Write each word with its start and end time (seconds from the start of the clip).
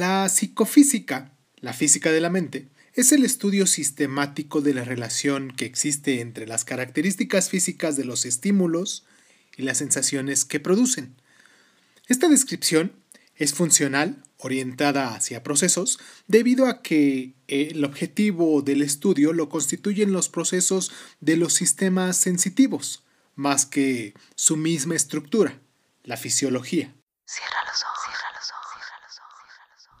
La 0.00 0.30
psicofísica, 0.30 1.30
la 1.56 1.74
física 1.74 2.10
de 2.10 2.22
la 2.22 2.30
mente, 2.30 2.70
es 2.94 3.12
el 3.12 3.22
estudio 3.22 3.66
sistemático 3.66 4.62
de 4.62 4.72
la 4.72 4.82
relación 4.82 5.50
que 5.50 5.66
existe 5.66 6.22
entre 6.22 6.46
las 6.46 6.64
características 6.64 7.50
físicas 7.50 7.98
de 7.98 8.06
los 8.06 8.24
estímulos 8.24 9.04
y 9.58 9.62
las 9.62 9.76
sensaciones 9.76 10.46
que 10.46 10.58
producen. 10.58 11.16
Esta 12.08 12.30
descripción 12.30 12.92
es 13.34 13.52
funcional, 13.52 14.24
orientada 14.38 15.14
hacia 15.14 15.42
procesos, 15.42 15.98
debido 16.26 16.66
a 16.66 16.80
que 16.80 17.34
el 17.46 17.84
objetivo 17.84 18.62
del 18.62 18.80
estudio 18.80 19.34
lo 19.34 19.50
constituyen 19.50 20.12
los 20.12 20.30
procesos 20.30 20.92
de 21.20 21.36
los 21.36 21.52
sistemas 21.52 22.16
sensitivos, 22.16 23.04
más 23.34 23.66
que 23.66 24.14
su 24.34 24.56
misma 24.56 24.94
estructura, 24.96 25.60
la 26.04 26.16
fisiología. 26.16 26.94
Cierra 27.26 27.58
los 27.70 27.82
ojos, 27.82 28.00
cierra 28.06 28.32
los 28.34 28.50
ojos, 28.50 28.66
cierra 28.72 28.96
los 29.04 29.18
ojos, 29.18 29.44
cierra 29.52 29.66
los 29.74 29.86
ojos. 29.88 30.00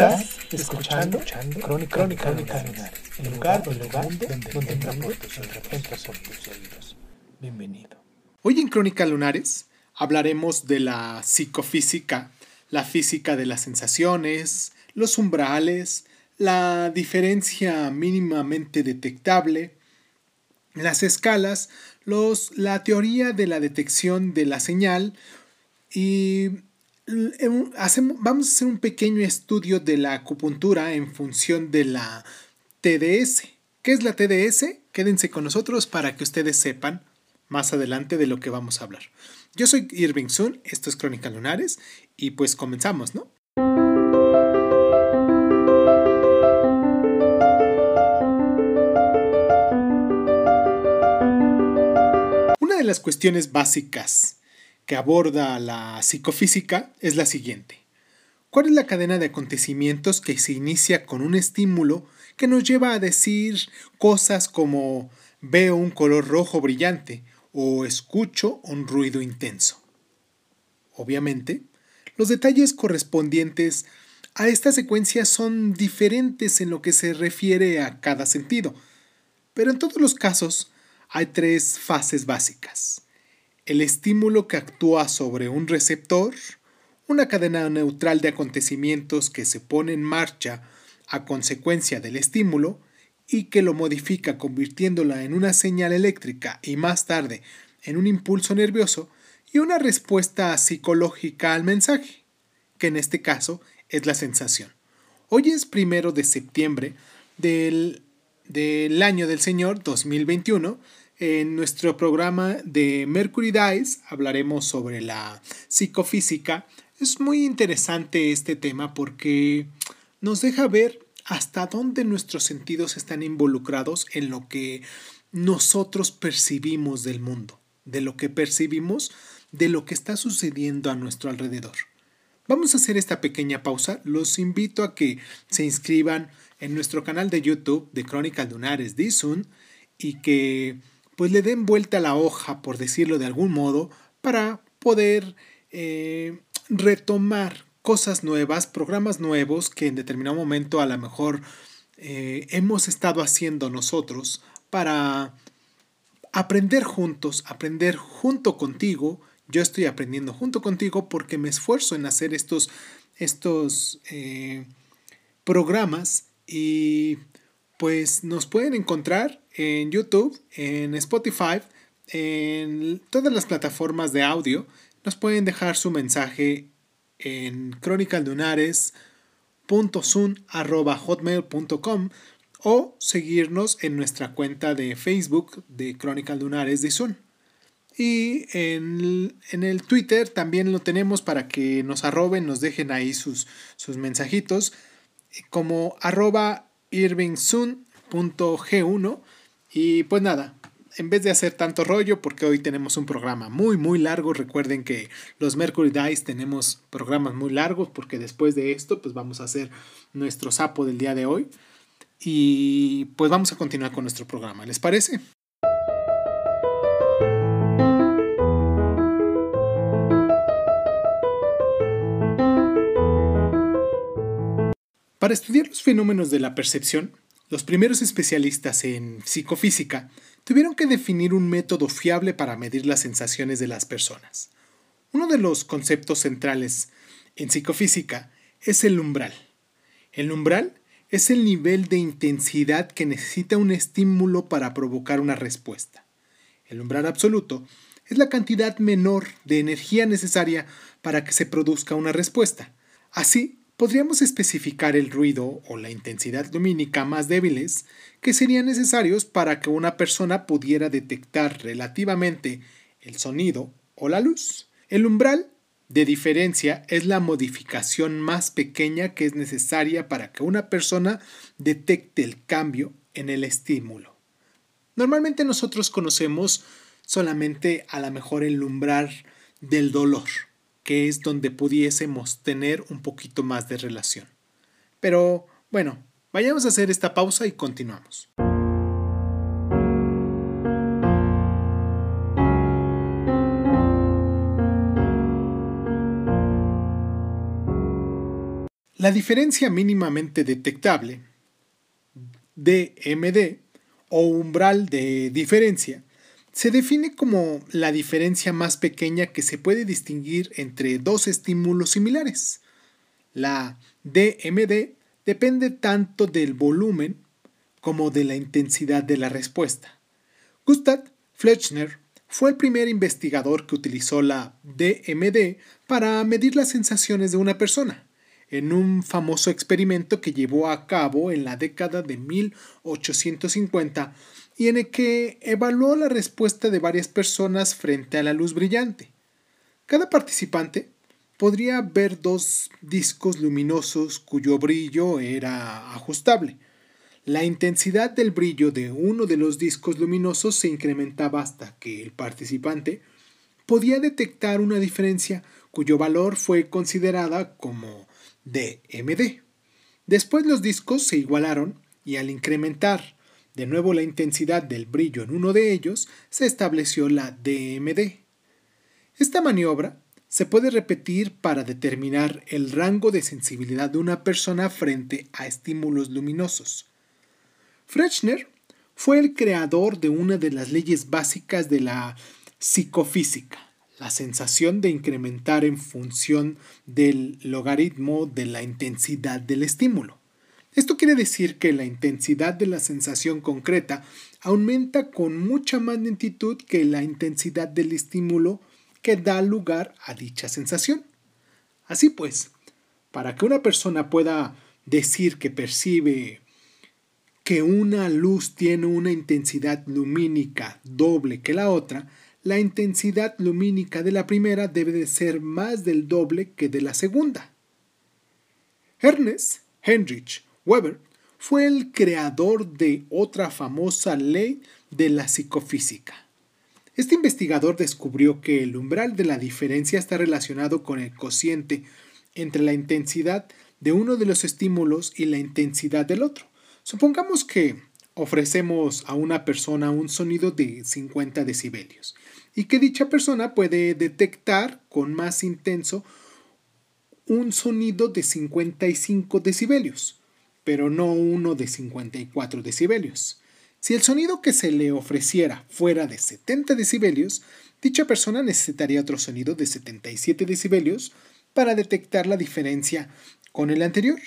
Estás 0.00 0.38
escuchando, 0.50 1.18
escuchando 1.18 1.60
Crónica, 1.60 1.96
Crónica, 1.96 2.22
Crónica 2.24 2.92
el 3.18 3.30
lugar, 3.34 3.62
el 3.66 3.78
lugar 3.78 4.04
donde, 4.08 4.26
donde, 4.28 4.50
donde 4.50 4.72
entra 4.72 4.92
por 4.94 6.16
tus 6.18 6.48
oídos. 6.48 6.96
Bienvenido. 7.38 8.02
Hoy 8.40 8.60
en 8.60 8.68
Crónica 8.68 9.04
Lunares 9.04 9.66
hablaremos 9.94 10.66
de 10.66 10.80
la 10.80 11.22
psicofísica, 11.22 12.30
la 12.70 12.84
física 12.84 13.36
de 13.36 13.44
las 13.44 13.60
sensaciones, 13.60 14.72
los 14.94 15.18
umbrales, 15.18 16.06
la 16.38 16.88
diferencia 16.88 17.90
mínimamente 17.90 18.82
detectable, 18.82 19.74
las 20.72 21.02
escalas, 21.02 21.68
los, 22.04 22.56
la 22.56 22.84
teoría 22.84 23.32
de 23.32 23.46
la 23.46 23.60
detección 23.60 24.32
de 24.32 24.46
la 24.46 24.60
señal 24.60 25.12
y 25.92 26.62
vamos 28.18 28.48
a 28.48 28.52
hacer 28.52 28.68
un 28.68 28.78
pequeño 28.78 29.24
estudio 29.24 29.80
de 29.80 29.96
la 29.96 30.14
acupuntura 30.14 30.94
en 30.94 31.12
función 31.14 31.70
de 31.70 31.84
la 31.84 32.24
TDS. 32.80 33.42
¿Qué 33.82 33.92
es 33.92 34.02
la 34.02 34.14
TDS? 34.14 34.78
Quédense 34.92 35.30
con 35.30 35.44
nosotros 35.44 35.86
para 35.86 36.16
que 36.16 36.24
ustedes 36.24 36.56
sepan 36.56 37.02
más 37.48 37.72
adelante 37.72 38.16
de 38.16 38.26
lo 38.26 38.40
que 38.40 38.50
vamos 38.50 38.80
a 38.80 38.84
hablar. 38.84 39.02
Yo 39.54 39.66
soy 39.66 39.88
Irving 39.90 40.28
Sun, 40.28 40.60
esto 40.64 40.88
es 40.90 40.96
Crónica 40.96 41.30
Lunares 41.30 41.78
y 42.16 42.32
pues 42.32 42.54
comenzamos, 42.56 43.14
¿no? 43.14 43.30
Una 52.60 52.76
de 52.76 52.84
las 52.84 53.00
cuestiones 53.00 53.50
básicas 53.52 54.39
que 54.90 54.96
aborda 54.96 55.60
la 55.60 56.02
psicofísica 56.02 56.90
es 56.98 57.14
la 57.14 57.24
siguiente. 57.24 57.78
¿Cuál 58.50 58.66
es 58.66 58.72
la 58.72 58.88
cadena 58.88 59.18
de 59.18 59.26
acontecimientos 59.26 60.20
que 60.20 60.36
se 60.36 60.50
inicia 60.50 61.06
con 61.06 61.22
un 61.22 61.36
estímulo 61.36 62.08
que 62.36 62.48
nos 62.48 62.64
lleva 62.64 62.92
a 62.92 62.98
decir 62.98 63.68
cosas 63.98 64.48
como 64.48 65.08
veo 65.40 65.76
un 65.76 65.90
color 65.92 66.26
rojo 66.26 66.60
brillante 66.60 67.22
o 67.52 67.84
escucho 67.84 68.58
un 68.64 68.88
ruido 68.88 69.22
intenso? 69.22 69.80
Obviamente, 70.96 71.62
los 72.16 72.26
detalles 72.26 72.72
correspondientes 72.72 73.86
a 74.34 74.48
esta 74.48 74.72
secuencia 74.72 75.24
son 75.24 75.72
diferentes 75.72 76.60
en 76.60 76.68
lo 76.68 76.82
que 76.82 76.92
se 76.92 77.14
refiere 77.14 77.80
a 77.80 78.00
cada 78.00 78.26
sentido, 78.26 78.74
pero 79.54 79.70
en 79.70 79.78
todos 79.78 80.00
los 80.00 80.16
casos 80.16 80.72
hay 81.08 81.26
tres 81.26 81.78
fases 81.78 82.26
básicas 82.26 83.02
el 83.66 83.80
estímulo 83.80 84.48
que 84.48 84.56
actúa 84.56 85.08
sobre 85.08 85.48
un 85.48 85.68
receptor, 85.68 86.34
una 87.06 87.28
cadena 87.28 87.68
neutral 87.70 88.20
de 88.20 88.28
acontecimientos 88.28 89.30
que 89.30 89.44
se 89.44 89.60
pone 89.60 89.92
en 89.92 90.02
marcha 90.02 90.62
a 91.08 91.24
consecuencia 91.24 92.00
del 92.00 92.16
estímulo 92.16 92.80
y 93.28 93.44
que 93.44 93.62
lo 93.62 93.74
modifica 93.74 94.38
convirtiéndola 94.38 95.24
en 95.24 95.34
una 95.34 95.52
señal 95.52 95.92
eléctrica 95.92 96.58
y 96.62 96.76
más 96.76 97.06
tarde 97.06 97.42
en 97.82 97.96
un 97.96 98.06
impulso 98.06 98.54
nervioso 98.54 99.08
y 99.52 99.58
una 99.58 99.78
respuesta 99.78 100.56
psicológica 100.58 101.54
al 101.54 101.64
mensaje, 101.64 102.24
que 102.78 102.88
en 102.88 102.96
este 102.96 103.22
caso 103.22 103.60
es 103.88 104.06
la 104.06 104.14
sensación. 104.14 104.72
Hoy 105.28 105.50
es 105.50 105.66
primero 105.66 106.12
de 106.12 106.24
septiembre 106.24 106.94
del, 107.36 108.02
del 108.48 109.02
año 109.02 109.26
del 109.26 109.40
Señor 109.40 109.82
2021 109.82 110.78
en 111.20 111.54
nuestro 111.54 111.98
programa 111.98 112.56
de 112.64 113.04
Mercury 113.06 113.52
Dice 113.52 114.00
hablaremos 114.08 114.64
sobre 114.64 115.02
la 115.02 115.42
psicofísica. 115.68 116.66
Es 116.98 117.20
muy 117.20 117.44
interesante 117.44 118.32
este 118.32 118.56
tema 118.56 118.94
porque 118.94 119.66
nos 120.22 120.40
deja 120.40 120.66
ver 120.66 120.98
hasta 121.26 121.66
dónde 121.66 122.04
nuestros 122.04 122.44
sentidos 122.44 122.96
están 122.96 123.22
involucrados 123.22 124.06
en 124.12 124.30
lo 124.30 124.48
que 124.48 124.82
nosotros 125.30 126.10
percibimos 126.10 127.02
del 127.02 127.20
mundo, 127.20 127.60
de 127.84 128.00
lo 128.00 128.16
que 128.16 128.30
percibimos, 128.30 129.12
de 129.52 129.68
lo 129.68 129.84
que 129.84 129.92
está 129.92 130.16
sucediendo 130.16 130.90
a 130.90 130.96
nuestro 130.96 131.28
alrededor. 131.28 131.76
Vamos 132.48 132.72
a 132.72 132.78
hacer 132.78 132.96
esta 132.96 133.20
pequeña 133.20 133.62
pausa. 133.62 134.00
Los 134.04 134.38
invito 134.38 134.82
a 134.82 134.94
que 134.94 135.18
se 135.50 135.64
inscriban 135.64 136.30
en 136.60 136.74
nuestro 136.74 137.04
canal 137.04 137.28
de 137.28 137.42
YouTube 137.42 137.90
de 137.92 138.04
Crónicas 138.04 138.50
Lunares 138.50 138.96
de 138.96 139.12
y 139.98 140.14
que 140.22 140.80
pues 141.20 141.32
le 141.32 141.42
den 141.42 141.66
vuelta 141.66 141.98
a 141.98 142.00
la 142.00 142.14
hoja, 142.14 142.62
por 142.62 142.78
decirlo 142.78 143.18
de 143.18 143.26
algún 143.26 143.52
modo, 143.52 143.90
para 144.22 144.62
poder 144.78 145.36
eh, 145.70 146.40
retomar 146.70 147.66
cosas 147.82 148.24
nuevas, 148.24 148.66
programas 148.66 149.20
nuevos 149.20 149.68
que 149.68 149.86
en 149.86 149.96
determinado 149.96 150.34
momento 150.34 150.80
a 150.80 150.86
lo 150.86 150.96
mejor 150.96 151.42
eh, 151.98 152.46
hemos 152.48 152.88
estado 152.88 153.20
haciendo 153.20 153.68
nosotros 153.68 154.42
para 154.70 155.34
aprender 156.32 156.84
juntos, 156.84 157.44
aprender 157.46 157.96
junto 157.96 158.56
contigo. 158.56 159.20
Yo 159.46 159.60
estoy 159.60 159.84
aprendiendo 159.84 160.32
junto 160.32 160.62
contigo 160.62 161.10
porque 161.10 161.36
me 161.36 161.50
esfuerzo 161.50 161.96
en 161.96 162.06
hacer 162.06 162.32
estos, 162.32 162.70
estos 163.18 164.00
eh, 164.10 164.64
programas 165.44 166.28
y 166.46 167.18
pues 167.80 168.22
nos 168.24 168.44
pueden 168.44 168.74
encontrar 168.74 169.40
en 169.54 169.90
YouTube, 169.90 170.38
en 170.54 170.94
Spotify, 170.96 171.62
en 172.08 173.00
todas 173.08 173.32
las 173.32 173.46
plataformas 173.46 174.12
de 174.12 174.22
audio. 174.22 174.66
Nos 175.02 175.16
pueden 175.16 175.46
dejar 175.46 175.78
su 175.78 175.90
mensaje 175.90 176.68
en 177.18 177.72
hotmail.com 180.98 182.10
o 182.58 182.96
seguirnos 182.98 183.78
en 183.80 183.96
nuestra 183.96 184.34
cuenta 184.34 184.74
de 184.74 184.94
Facebook 184.94 185.64
de 185.68 185.96
Crónicas 185.96 186.38
Lunares 186.38 186.82
de 186.82 186.90
Zoom. 186.90 187.14
Y 187.96 188.44
en, 188.52 189.40
el 189.52 189.82
Twitter 189.84 190.28
también 190.28 190.70
lo 190.70 190.80
tenemos 190.80 191.22
para 191.22 191.48
que 191.48 191.82
nos 191.82 192.04
arroben, 192.04 192.44
nos 192.44 192.60
dejen 192.60 192.92
ahí 192.92 193.14
sus, 193.14 193.46
sus 193.76 193.96
mensajitos 193.96 194.74
como 195.48 195.96
arroba 196.02 196.69
irvingsun.g1 196.90 199.20
y 199.72 200.02
pues 200.04 200.22
nada, 200.22 200.54
en 200.96 201.10
vez 201.10 201.22
de 201.22 201.30
hacer 201.30 201.52
tanto 201.52 201.84
rollo, 201.84 202.20
porque 202.20 202.46
hoy 202.46 202.58
tenemos 202.58 202.96
un 202.96 203.06
programa 203.06 203.48
muy, 203.48 203.76
muy 203.76 203.98
largo, 203.98 204.32
recuerden 204.32 204.84
que 204.84 205.08
los 205.38 205.56
Mercury 205.56 205.90
Dice 205.90 206.24
tenemos 206.24 206.82
programas 206.90 207.34
muy 207.34 207.50
largos, 207.50 207.88
porque 207.88 208.18
después 208.18 208.54
de 208.54 208.72
esto, 208.72 209.00
pues 209.00 209.14
vamos 209.14 209.40
a 209.40 209.44
hacer 209.44 209.70
nuestro 210.12 210.50
sapo 210.50 210.84
del 210.84 210.98
día 210.98 211.14
de 211.14 211.26
hoy. 211.26 211.48
Y 212.22 213.06
pues 213.16 213.30
vamos 213.30 213.50
a 213.52 213.56
continuar 213.56 213.92
con 213.92 214.04
nuestro 214.04 214.26
programa, 214.26 214.66
¿les 214.66 214.78
parece? 214.78 215.20
Para 225.20 225.34
estudiar 225.34 225.68
los 225.68 225.82
fenómenos 225.82 226.30
de 226.30 226.40
la 226.40 226.54
percepción, 226.54 227.12
los 227.50 227.62
primeros 227.62 228.00
especialistas 228.00 228.84
en 228.84 229.20
psicofísica 229.22 230.08
tuvieron 230.44 230.74
que 230.74 230.86
definir 230.86 231.34
un 231.34 231.46
método 231.46 231.88
fiable 231.88 232.32
para 232.32 232.56
medir 232.56 232.86
las 232.86 233.00
sensaciones 233.00 233.58
de 233.58 233.66
las 233.68 233.84
personas. 233.84 234.48
Uno 235.12 235.26
de 235.26 235.36
los 235.36 235.64
conceptos 235.64 236.20
centrales 236.20 236.88
en 237.36 237.50
psicofísica 237.50 238.32
es 238.62 238.82
el 238.82 238.98
umbral. 238.98 239.34
El 240.10 240.32
umbral 240.32 240.80
es 241.10 241.28
el 241.28 241.44
nivel 241.44 241.84
de 241.88 241.98
intensidad 241.98 242.90
que 242.90 243.04
necesita 243.04 243.58
un 243.58 243.72
estímulo 243.72 244.48
para 244.48 244.72
provocar 244.72 245.20
una 245.20 245.34
respuesta. 245.34 246.06
El 246.64 246.80
umbral 246.80 247.04
absoluto 247.04 247.68
es 248.06 248.16
la 248.16 248.30
cantidad 248.30 248.78
menor 248.78 249.26
de 249.44 249.58
energía 249.58 250.06
necesaria 250.06 250.64
para 251.02 251.24
que 251.24 251.32
se 251.32 251.44
produzca 251.44 251.94
una 251.94 252.12
respuesta. 252.12 252.72
Así, 253.10 253.59
podríamos 253.80 254.20
especificar 254.20 254.94
el 254.94 255.10
ruido 255.10 255.62
o 255.66 255.78
la 255.78 255.88
intensidad 255.88 256.52
lumínica 256.52 257.06
más 257.06 257.28
débiles 257.28 257.86
que 258.20 258.34
serían 258.34 258.66
necesarios 258.66 259.24
para 259.24 259.58
que 259.58 259.70
una 259.70 259.96
persona 259.96 260.44
pudiera 260.44 260.90
detectar 260.90 261.62
relativamente 261.62 262.60
el 263.00 263.16
sonido 263.16 263.72
o 263.94 264.10
la 264.10 264.20
luz. 264.20 264.68
El 264.90 265.06
umbral 265.06 265.46
de 265.88 266.04
diferencia 266.04 266.82
es 266.88 267.06
la 267.06 267.20
modificación 267.20 268.20
más 268.20 268.50
pequeña 268.50 269.14
que 269.14 269.24
es 269.24 269.34
necesaria 269.34 270.08
para 270.08 270.30
que 270.30 270.42
una 270.42 270.68
persona 270.68 271.18
detecte 271.56 272.22
el 272.22 272.44
cambio 272.44 272.92
en 273.14 273.30
el 273.30 273.44
estímulo. 273.44 274.14
Normalmente 274.94 275.42
nosotros 275.42 275.88
conocemos 275.88 276.66
solamente 277.06 277.86
a 277.88 278.00
lo 278.00 278.10
mejor 278.10 278.44
el 278.44 278.62
umbral 278.62 279.24
del 279.62 279.90
dolor, 279.90 280.28
que 280.90 281.06
es 281.06 281.20
donde 281.20 281.52
pudiésemos 281.52 282.42
tener 282.42 282.84
un 282.88 283.00
poquito 283.00 283.44
más 283.44 283.68
de 283.68 283.76
relación. 283.76 284.26
Pero 284.98 285.46
bueno, 285.70 286.02
vayamos 286.32 286.64
a 286.64 286.68
hacer 286.70 286.90
esta 286.90 287.14
pausa 287.14 287.46
y 287.46 287.52
continuamos. 287.52 288.28
La 298.96 299.12
diferencia 299.12 299.70
mínimamente 299.70 300.42
detectable, 300.42 301.20
DMD, 302.56 303.60
o 304.08 304.22
umbral 304.22 304.86
de 304.86 305.30
diferencia, 305.30 306.02
se 306.60 306.70
define 306.70 307.14
como 307.14 307.60
la 307.70 307.90
diferencia 307.90 308.52
más 308.52 308.76
pequeña 308.76 309.28
que 309.28 309.40
se 309.40 309.56
puede 309.56 309.86
distinguir 309.86 310.52
entre 310.56 310.98
dos 310.98 311.26
estímulos 311.26 311.88
similares. 311.88 312.60
La 313.32 313.78
DMD 314.04 314.90
depende 315.24 315.70
tanto 315.70 316.26
del 316.26 316.52
volumen 316.52 317.16
como 317.80 318.10
de 318.10 318.24
la 318.24 318.36
intensidad 318.36 319.02
de 319.02 319.16
la 319.16 319.30
respuesta. 319.30 320.02
Gustav 320.66 321.04
Fletchner 321.32 321.96
fue 322.28 322.50
el 322.50 322.56
primer 322.58 322.88
investigador 322.88 323.66
que 323.66 323.76
utilizó 323.76 324.20
la 324.20 324.58
DMD 324.62 325.56
para 325.86 326.22
medir 326.24 326.56
las 326.56 326.68
sensaciones 326.68 327.30
de 327.30 327.38
una 327.38 327.56
persona 327.56 328.06
en 328.50 328.74
un 328.74 329.02
famoso 329.02 329.48
experimento 329.48 330.20
que 330.20 330.34
llevó 330.34 330.68
a 330.68 330.86
cabo 330.86 331.30
en 331.32 331.44
la 331.44 331.56
década 331.56 332.02
de 332.02 332.18
1850 332.18 334.12
y 334.60 334.68
en 334.68 334.76
el 334.76 334.90
que 334.90 335.38
evaluó 335.40 335.96
la 335.96 336.10
respuesta 336.10 336.68
de 336.68 336.80
varias 336.80 337.08
personas 337.08 337.74
frente 337.74 338.18
a 338.18 338.22
la 338.22 338.34
luz 338.34 338.52
brillante. 338.52 339.10
Cada 339.86 340.10
participante 340.10 340.90
podría 341.38 341.80
ver 341.80 342.20
dos 342.20 342.68
discos 342.82 343.40
luminosos 343.40 344.18
cuyo 344.18 344.58
brillo 344.58 345.18
era 345.18 345.94
ajustable. 345.94 346.58
La 347.24 347.42
intensidad 347.42 348.10
del 348.10 348.32
brillo 348.32 348.70
de 348.70 348.92
uno 348.92 349.24
de 349.24 349.38
los 349.38 349.56
discos 349.56 349.98
luminosos 349.98 350.56
se 350.56 350.68
incrementaba 350.68 351.40
hasta 351.40 351.78
que 351.78 352.02
el 352.02 352.12
participante 352.12 353.00
podía 353.64 353.98
detectar 353.98 354.60
una 354.60 354.78
diferencia 354.78 355.42
cuyo 355.70 355.96
valor 355.96 356.36
fue 356.36 356.68
considerada 356.68 357.56
como 357.56 358.06
DMD. 358.44 359.40
Después 360.04 360.44
los 360.44 360.60
discos 360.60 361.04
se 361.04 361.16
igualaron 361.16 361.80
y 362.04 362.16
al 362.16 362.28
incrementar 362.28 363.18
de 363.54 363.66
nuevo 363.66 363.94
la 363.94 364.02
intensidad 364.02 364.62
del 364.62 364.86
brillo 364.86 365.22
en 365.22 365.30
uno 365.30 365.52
de 365.52 365.72
ellos, 365.72 366.08
se 366.30 366.46
estableció 366.46 367.08
la 367.08 367.30
DMD. 367.32 368.20
Esta 369.18 369.42
maniobra 369.42 370.00
se 370.28 370.46
puede 370.46 370.70
repetir 370.70 371.34
para 371.34 371.64
determinar 371.64 372.44
el 372.46 372.70
rango 372.70 373.10
de 373.10 373.20
sensibilidad 373.20 373.90
de 373.90 373.98
una 373.98 374.22
persona 374.22 374.70
frente 374.70 375.26
a 375.32 375.46
estímulos 375.46 376.10
luminosos. 376.10 376.86
Frechner 377.86 378.48
fue 378.94 379.18
el 379.18 379.34
creador 379.34 379.98
de 379.98 380.08
una 380.08 380.36
de 380.36 380.52
las 380.52 380.70
leyes 380.70 381.10
básicas 381.10 381.68
de 381.68 381.80
la 381.80 382.16
psicofísica, 382.60 383.58
la 383.98 384.10
sensación 384.10 384.80
de 384.80 384.90
incrementar 384.90 385.64
en 385.64 385.76
función 385.76 386.58
del 386.86 387.40
logaritmo 387.42 388.26
de 388.26 388.46
la 388.46 388.62
intensidad 388.62 389.40
del 389.40 389.64
estímulo. 389.64 390.19
Esto 390.74 390.96
quiere 390.96 391.16
decir 391.16 391.58
que 391.58 391.72
la 391.72 391.84
intensidad 391.84 392.54
de 392.54 392.66
la 392.66 392.78
sensación 392.78 393.40
concreta 393.40 394.04
aumenta 394.40 395.10
con 395.10 395.36
mucha 395.36 395.80
más 395.80 395.98
lentitud 395.98 396.56
que 396.56 396.84
la 396.84 397.02
intensidad 397.02 397.68
del 397.68 397.92
estímulo 397.92 398.60
que 399.02 399.16
da 399.16 399.42
lugar 399.42 399.94
a 400.04 400.14
dicha 400.14 400.48
sensación. 400.48 401.04
Así 401.86 402.10
pues, 402.10 402.52
para 403.10 403.34
que 403.34 403.44
una 403.44 403.62
persona 403.62 404.10
pueda 404.10 404.54
decir 404.86 405.38
que 405.38 405.50
percibe 405.50 406.40
que 407.42 407.62
una 407.62 408.08
luz 408.08 408.54
tiene 408.54 408.86
una 408.86 409.10
intensidad 409.10 409.84
lumínica 409.86 410.80
doble 410.84 411.40
que 411.40 411.52
la 411.52 411.70
otra, 411.70 412.08
la 412.44 412.60
intensidad 412.60 413.34
lumínica 413.38 414.04
de 414.04 414.12
la 414.12 414.26
primera 414.26 414.68
debe 414.68 414.92
de 414.92 415.08
ser 415.08 415.40
más 415.40 415.84
del 415.84 416.06
doble 416.06 416.52
que 416.52 416.68
de 416.68 416.80
la 416.80 416.94
segunda. 416.94 417.52
Ernest 419.00 419.62
Heinrich 419.82 420.44
Weber 420.66 421.00
fue 421.38 421.66
el 421.66 421.90
creador 421.90 422.72
de 422.76 423.04
otra 423.08 423.50
famosa 423.50 424.16
ley 424.16 424.62
de 424.90 425.08
la 425.08 425.26
psicofísica. 425.28 426.26
Este 426.96 427.14
investigador 427.14 427.76
descubrió 427.76 428.40
que 428.40 428.62
el 428.62 428.76
umbral 428.76 429.16
de 429.16 429.24
la 429.24 429.38
diferencia 429.38 429.98
está 429.98 430.18
relacionado 430.18 430.82
con 430.82 430.98
el 430.98 431.14
cociente 431.14 431.84
entre 432.34 432.62
la 432.62 432.74
intensidad 432.74 433.46
de 433.80 433.92
uno 433.92 434.16
de 434.16 434.26
los 434.26 434.44
estímulos 434.44 435.12
y 435.16 435.24
la 435.24 435.38
intensidad 435.38 436.04
del 436.04 436.22
otro. 436.22 436.46
Supongamos 436.82 437.44
que 437.44 437.82
ofrecemos 438.14 439.04
a 439.06 439.14
una 439.14 439.44
persona 439.46 439.90
un 439.90 440.08
sonido 440.08 440.50
de 440.50 440.84
50 440.84 441.44
decibelios 441.44 442.14
y 442.54 442.64
que 442.64 442.78
dicha 442.78 443.08
persona 443.08 443.54
puede 443.54 443.94
detectar 443.94 444.82
con 444.88 445.14
más 445.14 445.42
intenso 445.42 446.04
un 447.26 447.52
sonido 447.52 448.08
de 448.08 448.22
55 448.22 449.40
decibelios, 449.40 450.19
pero 450.64 450.90
no 450.90 451.12
uno 451.12 451.54
de 451.54 451.66
54 451.66 452.62
decibelios. 452.62 453.40
Si 453.80 453.94
el 453.94 454.02
sonido 454.02 454.42
que 454.42 454.52
se 454.52 454.70
le 454.70 454.92
ofreciera 454.92 455.64
fuera 455.70 456.06
de 456.06 456.18
70 456.18 456.74
decibelios, 456.74 457.42
dicha 457.80 458.06
persona 458.06 458.42
necesitaría 458.42 459.00
otro 459.00 459.18
sonido 459.18 459.54
de 459.54 459.66
77 459.66 460.44
decibelios 460.44 461.12
para 461.54 461.74
detectar 461.74 462.26
la 462.26 462.36
diferencia 462.36 463.08
con 463.52 463.70
el 463.70 463.82
anterior. 463.82 464.20